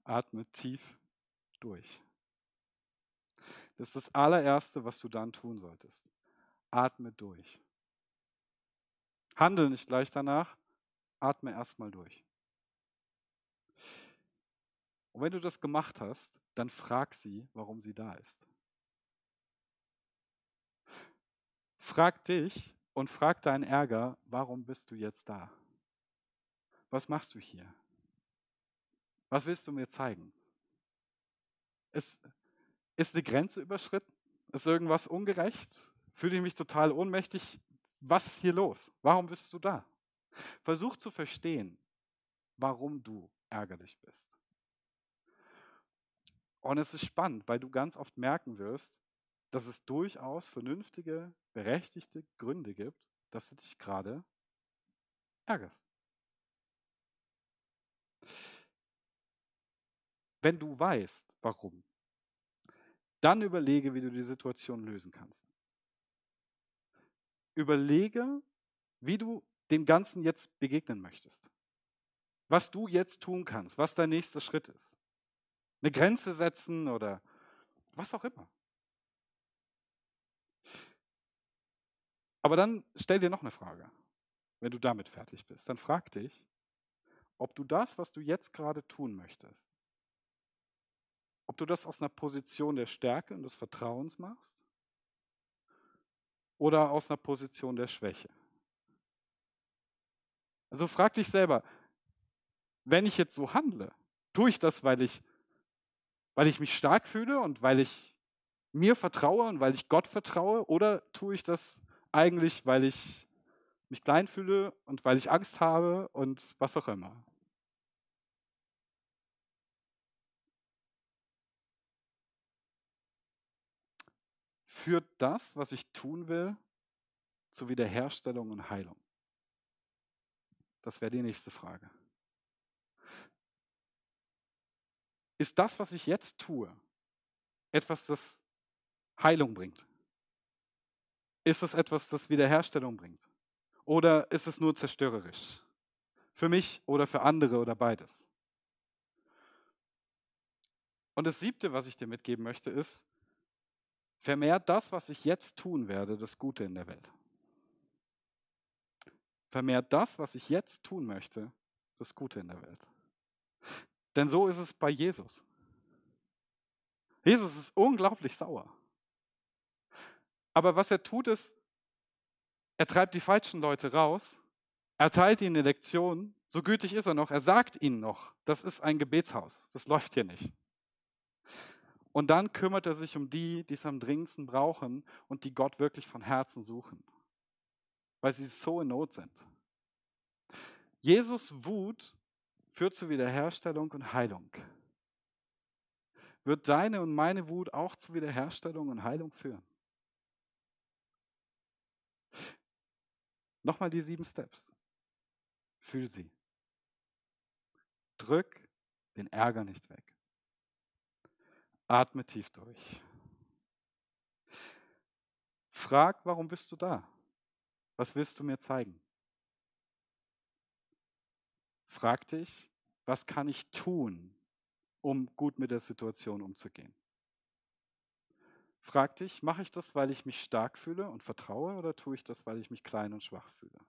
atme 0.04 0.44
tief 0.52 0.98
durch. 1.60 2.00
Das 3.76 3.88
ist 3.88 3.96
das 3.96 4.14
allererste, 4.14 4.84
was 4.84 4.98
du 4.98 5.08
dann 5.08 5.32
tun 5.32 5.58
solltest. 5.58 6.02
Atme 6.70 7.12
durch. 7.12 7.60
Handel 9.36 9.68
nicht 9.68 9.86
gleich 9.86 10.10
danach, 10.10 10.56
atme 11.20 11.52
erstmal 11.52 11.90
durch. 11.90 12.24
Und 15.12 15.20
wenn 15.20 15.32
du 15.32 15.40
das 15.40 15.60
gemacht 15.60 16.00
hast, 16.00 16.30
dann 16.54 16.70
frag 16.70 17.14
sie, 17.14 17.46
warum 17.52 17.82
sie 17.82 17.92
da 17.92 18.14
ist. 18.14 18.46
Frag 21.78 22.24
dich 22.24 22.74
und 22.94 23.10
frag 23.10 23.42
deinen 23.42 23.62
Ärger, 23.62 24.16
warum 24.24 24.64
bist 24.64 24.90
du 24.90 24.94
jetzt 24.94 25.28
da? 25.28 25.50
Was 26.90 27.08
machst 27.08 27.34
du 27.34 27.38
hier? 27.38 27.66
Was 29.28 29.44
willst 29.46 29.66
du 29.66 29.72
mir 29.72 29.88
zeigen? 29.88 30.32
Ist, 31.92 32.20
ist 32.96 33.14
eine 33.14 33.22
Grenze 33.22 33.60
überschritten? 33.60 34.12
Ist 34.52 34.66
irgendwas 34.66 35.06
ungerecht? 35.06 35.80
Fühle 36.14 36.36
ich 36.36 36.42
mich 36.42 36.54
total 36.54 36.92
ohnmächtig? 36.92 37.60
Was 38.00 38.26
ist 38.26 38.40
hier 38.40 38.52
los? 38.52 38.90
Warum 39.02 39.26
bist 39.26 39.52
du 39.52 39.58
da? 39.58 39.84
Versuch 40.62 40.96
zu 40.96 41.10
verstehen, 41.10 41.78
warum 42.56 43.02
du 43.02 43.28
ärgerlich 43.50 43.98
bist. 43.98 44.28
Und 46.60 46.78
es 46.78 46.94
ist 46.94 47.06
spannend, 47.06 47.46
weil 47.48 47.60
du 47.60 47.70
ganz 47.70 47.96
oft 47.96 48.16
merken 48.18 48.58
wirst, 48.58 49.00
dass 49.50 49.66
es 49.66 49.84
durchaus 49.84 50.48
vernünftige, 50.48 51.32
berechtigte 51.54 52.24
Gründe 52.38 52.74
gibt, 52.74 52.98
dass 53.30 53.48
du 53.48 53.54
dich 53.54 53.78
gerade 53.78 54.24
ärgerst. 55.46 55.95
Wenn 60.40 60.58
du 60.58 60.78
weißt, 60.78 61.24
warum, 61.42 61.82
dann 63.20 63.42
überlege, 63.42 63.94
wie 63.94 64.00
du 64.00 64.10
die 64.10 64.22
Situation 64.22 64.84
lösen 64.84 65.10
kannst. 65.10 65.46
Überlege, 67.54 68.42
wie 69.00 69.18
du 69.18 69.42
dem 69.70 69.84
Ganzen 69.84 70.22
jetzt 70.22 70.56
begegnen 70.58 71.00
möchtest. 71.00 71.50
Was 72.48 72.70
du 72.70 72.86
jetzt 72.86 73.20
tun 73.20 73.44
kannst, 73.44 73.78
was 73.78 73.94
dein 73.94 74.10
nächster 74.10 74.40
Schritt 74.40 74.68
ist. 74.68 74.94
Eine 75.82 75.90
Grenze 75.90 76.34
setzen 76.34 76.88
oder 76.88 77.20
was 77.92 78.14
auch 78.14 78.24
immer. 78.24 78.48
Aber 82.42 82.54
dann 82.54 82.84
stell 82.94 83.18
dir 83.18 83.30
noch 83.30 83.40
eine 83.40 83.50
Frage, 83.50 83.90
wenn 84.60 84.70
du 84.70 84.78
damit 84.78 85.08
fertig 85.08 85.44
bist. 85.46 85.68
Dann 85.68 85.76
frag 85.76 86.12
dich, 86.12 86.44
ob 87.38 87.54
du 87.54 87.64
das, 87.64 87.98
was 87.98 88.12
du 88.12 88.20
jetzt 88.20 88.52
gerade 88.52 88.86
tun 88.88 89.14
möchtest, 89.14 89.70
ob 91.46 91.56
du 91.56 91.66
das 91.66 91.86
aus 91.86 92.00
einer 92.00 92.08
Position 92.08 92.76
der 92.76 92.86
Stärke 92.86 93.34
und 93.34 93.42
des 93.42 93.54
Vertrauens 93.54 94.18
machst 94.18 94.56
oder 96.58 96.90
aus 96.90 97.10
einer 97.10 97.16
Position 97.16 97.76
der 97.76 97.88
Schwäche. 97.88 98.28
Also 100.70 100.86
frag 100.86 101.14
dich 101.14 101.28
selber, 101.28 101.62
wenn 102.84 103.06
ich 103.06 103.18
jetzt 103.18 103.34
so 103.34 103.52
handle, 103.54 103.92
tue 104.32 104.48
ich 104.48 104.58
das, 104.58 104.84
weil 104.84 105.02
ich, 105.02 105.22
weil 106.34 106.46
ich 106.46 106.60
mich 106.60 106.76
stark 106.76 107.06
fühle 107.06 107.40
und 107.40 107.62
weil 107.62 107.80
ich 107.80 108.14
mir 108.72 108.94
vertraue 108.94 109.48
und 109.48 109.60
weil 109.60 109.74
ich 109.74 109.88
Gott 109.88 110.06
vertraue, 110.06 110.66
oder 110.68 111.02
tue 111.12 111.34
ich 111.34 111.42
das 111.42 111.80
eigentlich, 112.12 112.66
weil 112.66 112.84
ich 112.84 113.25
mich 113.88 114.02
klein 114.02 114.26
fühle 114.26 114.72
und 114.84 115.04
weil 115.04 115.16
ich 115.16 115.30
Angst 115.30 115.60
habe 115.60 116.08
und 116.08 116.54
was 116.58 116.76
auch 116.76 116.88
immer? 116.88 117.14
Führt 124.66 125.06
das, 125.18 125.56
was 125.56 125.72
ich 125.72 125.86
tun 125.92 126.28
will, 126.28 126.56
zu 127.52 127.68
Wiederherstellung 127.68 128.50
und 128.50 128.70
Heilung? 128.70 128.96
Das 130.82 131.00
wäre 131.00 131.10
die 131.10 131.22
nächste 131.22 131.50
Frage. 131.50 131.90
Ist 135.38 135.58
das, 135.58 135.78
was 135.78 135.92
ich 135.92 136.06
jetzt 136.06 136.38
tue, 136.38 136.74
etwas, 137.72 138.06
das 138.06 138.40
Heilung 139.22 139.54
bringt? 139.54 139.84
Ist 141.44 141.62
es 141.62 141.74
etwas, 141.74 142.08
das 142.08 142.30
Wiederherstellung 142.30 142.96
bringt? 142.96 143.28
Oder 143.86 144.30
ist 144.30 144.46
es 144.46 144.60
nur 144.60 144.76
zerstörerisch? 144.76 145.62
Für 146.34 146.50
mich 146.50 146.82
oder 146.84 147.06
für 147.06 147.22
andere 147.22 147.56
oder 147.56 147.74
beides? 147.74 148.28
Und 151.14 151.24
das 151.26 151.40
siebte, 151.40 151.72
was 151.72 151.86
ich 151.86 151.96
dir 151.96 152.06
mitgeben 152.06 152.42
möchte, 152.42 152.68
ist, 152.68 153.02
vermehrt 154.20 154.68
das, 154.68 154.92
was 154.92 155.08
ich 155.08 155.24
jetzt 155.24 155.56
tun 155.56 155.88
werde, 155.88 156.18
das 156.18 156.36
Gute 156.36 156.64
in 156.64 156.74
der 156.74 156.86
Welt. 156.86 157.10
Vermehrt 159.50 159.90
das, 159.92 160.18
was 160.18 160.34
ich 160.34 160.50
jetzt 160.50 160.84
tun 160.84 161.06
möchte, 161.06 161.50
das 161.98 162.14
Gute 162.14 162.40
in 162.40 162.48
der 162.48 162.60
Welt. 162.60 162.86
Denn 164.14 164.28
so 164.28 164.48
ist 164.48 164.58
es 164.58 164.74
bei 164.74 164.90
Jesus. 164.90 165.42
Jesus 167.24 167.56
ist 167.56 167.76
unglaublich 167.76 168.36
sauer. 168.36 168.68
Aber 170.52 170.76
was 170.76 170.90
er 170.90 171.02
tut, 171.02 171.28
ist, 171.28 171.55
er 172.76 172.86
treibt 172.86 173.14
die 173.14 173.20
falschen 173.20 173.60
Leute 173.60 173.92
raus, 173.92 174.40
er 174.98 175.10
teilt 175.10 175.40
ihnen 175.40 175.64
Lektion, 175.64 176.34
so 176.48 176.62
gütig 176.62 176.94
ist 176.94 177.06
er 177.06 177.14
noch, 177.14 177.30
er 177.30 177.40
sagt 177.40 177.82
ihnen 177.82 178.00
noch, 178.00 178.32
das 178.44 178.64
ist 178.64 178.80
ein 178.80 178.98
Gebetshaus, 178.98 179.66
das 179.72 179.86
läuft 179.86 180.14
hier 180.14 180.24
nicht. 180.24 180.52
Und 182.12 182.28
dann 182.28 182.52
kümmert 182.52 182.86
er 182.86 182.94
sich 182.94 183.16
um 183.16 183.28
die, 183.28 183.64
die 183.64 183.74
es 183.74 183.84
am 183.84 184.00
dringendsten 184.00 184.46
brauchen 184.46 185.04
und 185.28 185.44
die 185.44 185.54
Gott 185.54 185.78
wirklich 185.78 186.06
von 186.06 186.22
Herzen 186.22 186.62
suchen, 186.62 187.02
weil 188.22 188.32
sie 188.32 188.46
so 188.46 188.80
in 188.80 188.88
Not 188.88 189.12
sind. 189.12 189.32
Jesus 191.02 191.52
Wut 191.64 192.14
führt 192.72 192.94
zu 192.94 193.10
Wiederherstellung 193.10 193.90
und 193.92 194.12
Heilung. 194.12 194.50
Wird 196.44 196.68
deine 196.68 197.02
und 197.02 197.14
meine 197.14 197.48
Wut 197.48 197.74
auch 197.74 197.96
zu 197.96 198.14
Wiederherstellung 198.14 198.88
und 198.88 199.02
Heilung 199.02 199.32
führen? 199.32 199.62
Nochmal 203.66 203.90
die 203.90 204.00
sieben 204.00 204.24
Steps. 204.24 204.70
Fühl 205.80 206.08
sie. 206.08 206.30
Drück 208.16 208.60
den 209.16 209.26
Ärger 209.32 209.64
nicht 209.64 209.90
weg. 209.90 210.04
Atme 211.88 212.24
tief 212.24 212.48
durch. 212.50 213.00
Frag, 215.72 216.24
warum 216.24 216.46
bist 216.46 216.70
du 216.70 216.76
da? 216.76 217.02
Was 217.96 218.14
willst 218.14 218.38
du 218.38 218.44
mir 218.44 218.56
zeigen? 218.56 219.00
Frag 221.88 222.28
dich, 222.28 222.70
was 223.04 223.26
kann 223.26 223.48
ich 223.48 223.68
tun, 223.72 224.32
um 225.00 225.26
gut 225.34 225.58
mit 225.58 225.72
der 225.72 225.80
Situation 225.80 226.40
umzugehen? 226.40 226.94
Frag 228.86 229.16
dich, 229.16 229.42
mache 229.42 229.62
ich 229.62 229.72
das, 229.72 229.96
weil 229.96 230.12
ich 230.12 230.26
mich 230.26 230.40
stark 230.40 230.78
fühle 230.78 231.08
und 231.08 231.20
vertraue 231.20 231.74
oder 231.74 231.96
tue 231.96 232.14
ich 232.14 232.22
das, 232.22 232.46
weil 232.46 232.58
ich 232.58 232.70
mich 232.70 232.84
klein 232.84 233.12
und 233.12 233.20
schwach 233.20 233.50
fühle? 233.54 233.80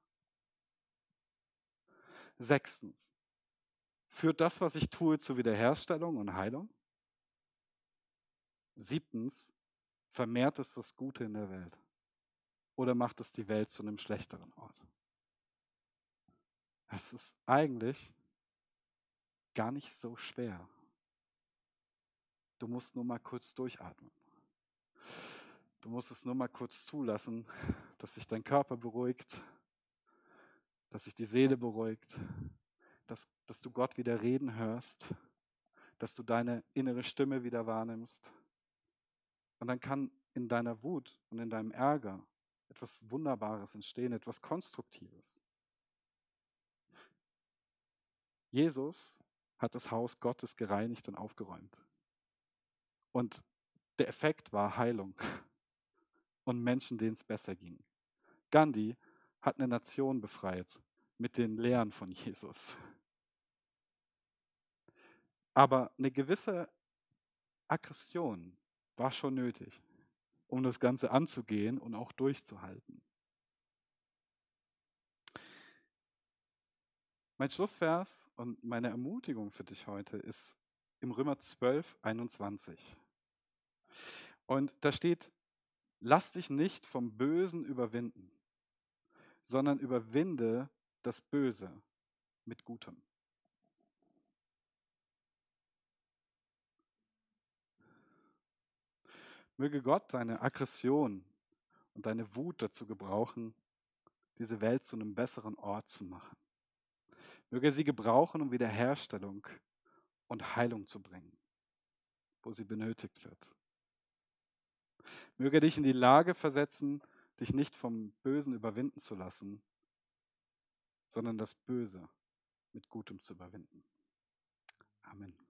Sechstens, 2.40 3.08
führt 4.10 4.42
das, 4.42 4.60
was 4.60 4.74
ich 4.74 4.90
tue, 4.90 5.20
zu 5.20 5.38
Wiederherstellung 5.38 6.18
und 6.18 6.34
Heilung? 6.34 6.68
Siebtens, 8.76 9.54
vermehrt 10.10 10.58
es 10.58 10.74
das 10.74 10.96
Gute 10.96 11.26
in 11.26 11.36
der 11.36 11.52
Welt? 11.52 11.78
Oder 12.76 12.96
macht 12.96 13.22
es 13.22 13.32
die 13.32 13.48
Welt 13.48 13.70
zu 13.70 13.84
einem 13.84 14.00
schlechteren 14.00 14.52
Ort? 14.54 14.84
Es 16.88 17.14
ist 17.14 17.36
eigentlich 17.46 18.16
gar 19.54 19.72
nicht 19.72 19.94
so 20.02 20.18
schwer. 20.18 20.68
Du 22.58 22.68
musst 22.68 22.96
nur 22.96 23.06
mal 23.06 23.20
kurz 23.20 23.54
durchatmen. 23.54 24.10
Du 25.82 25.90
musst 25.90 26.12
es 26.12 26.26
nur 26.26 26.36
mal 26.36 26.48
kurz 26.48 26.86
zulassen, 26.86 27.46
dass 27.98 28.16
sich 28.16 28.28
dein 28.28 28.44
Körper 28.44 28.78
beruhigt, 28.78 29.42
dass 30.90 31.06
sich 31.06 31.16
die 31.16 31.26
Seele 31.26 31.58
beruhigt, 31.58 32.18
dass, 33.08 33.28
dass 33.46 33.62
du 33.62 33.72
Gott 33.72 33.98
wieder 33.98 34.22
reden 34.22 34.56
hörst, 34.56 35.14
dass 36.00 36.14
du 36.14 36.24
deine 36.24 36.64
innere 36.74 37.04
Stimme 37.04 37.44
wieder 37.44 37.66
wahrnimmst. 37.66 38.32
Und 39.60 39.68
dann 39.68 39.80
kann 39.80 40.12
in 40.34 40.48
deiner 40.48 40.84
Wut 40.84 41.20
und 41.30 41.40
in 41.40 41.50
deinem 41.50 41.72
Ärger 41.72 42.24
etwas 42.70 43.10
Wunderbares 43.10 43.74
entstehen, 43.76 44.14
etwas 44.14 44.42
Konstruktives. 44.42 45.42
Jesus 48.52 49.20
hat 49.58 49.74
das 49.76 49.90
Haus 49.92 50.20
Gottes 50.20 50.56
gereinigt 50.56 51.08
und 51.08 51.16
aufgeräumt. 51.16 51.76
Und 53.12 53.44
der 53.98 54.08
Effekt 54.08 54.54
war 54.54 54.78
Heilung 54.78 55.16
und 56.44 56.62
Menschen, 56.62 56.98
denen 56.98 57.14
es 57.14 57.24
besser 57.24 57.56
ging. 57.56 57.84
Gandhi 58.52 58.96
hat 59.42 59.58
eine 59.58 59.68
Nation 59.68 60.22
befreit 60.22 60.82
mit 61.18 61.38
den 61.38 61.58
Lehren 61.58 61.92
von 61.92 62.12
Jesus. 62.12 62.78
Aber 65.54 65.92
eine 65.98 66.12
gewisse 66.12 66.70
Aggression 67.68 68.56
war 68.96 69.12
schon 69.12 69.34
nötig, 69.34 69.82
um 70.48 70.64
das 70.64 70.80
Ganze 70.80 71.12
anzugehen 71.12 71.80
und 71.80 71.96
auch 71.96 72.12
durchzuhalten. 72.12 73.02
Mein 77.40 77.52
Schlussvers 77.52 78.26
und 78.36 78.64
meine 78.64 78.90
Ermutigung 78.90 79.52
für 79.52 79.64
dich 79.64 79.86
heute 79.86 80.18
ist 80.18 80.58
im 81.02 81.12
Römer 81.12 81.38
12, 81.38 81.98
21. 82.02 82.98
Und 84.46 84.74
da 84.82 84.92
steht, 84.92 85.32
lass 86.00 86.32
dich 86.32 86.50
nicht 86.50 86.86
vom 86.86 87.18
Bösen 87.18 87.66
überwinden, 87.66 88.32
sondern 89.44 89.80
überwinde 89.80 90.70
das 91.04 91.22
Böse 91.22 91.72
mit 92.46 92.64
Gutem. 92.66 93.02
Möge 99.58 99.82
Gott 99.82 100.14
deine 100.14 100.42
Aggression 100.42 101.26
und 101.96 102.06
deine 102.06 102.36
Wut 102.36 102.62
dazu 102.62 102.86
gebrauchen, 102.86 103.56
diese 104.38 104.62
Welt 104.62 104.86
zu 104.86 104.96
einem 104.96 105.16
besseren 105.16 105.56
Ort 105.56 105.90
zu 105.90 106.04
machen. 106.04 106.38
Möge 107.50 107.72
sie 107.72 107.84
gebrauchen, 107.84 108.42
um 108.42 108.52
Wiederherstellung 108.52 109.48
und 110.28 110.56
Heilung 110.56 110.86
zu 110.86 111.02
bringen, 111.02 111.36
wo 112.44 112.52
sie 112.54 112.66
benötigt 112.66 113.24
wird. 113.24 113.57
Möge 115.38 115.60
dich 115.60 115.78
in 115.78 115.84
die 115.84 115.94
Lage 115.94 116.34
versetzen, 116.34 117.02
dich 117.40 117.54
nicht 117.54 117.76
vom 117.76 118.12
Bösen 118.24 118.54
überwinden 118.54 119.00
zu 119.00 119.16
lassen, 119.16 119.62
sondern 121.10 121.38
das 121.38 121.56
Böse 121.56 122.10
mit 122.74 122.90
Gutem 122.90 123.20
zu 123.20 123.34
überwinden. 123.34 123.84
Amen. 125.04 125.47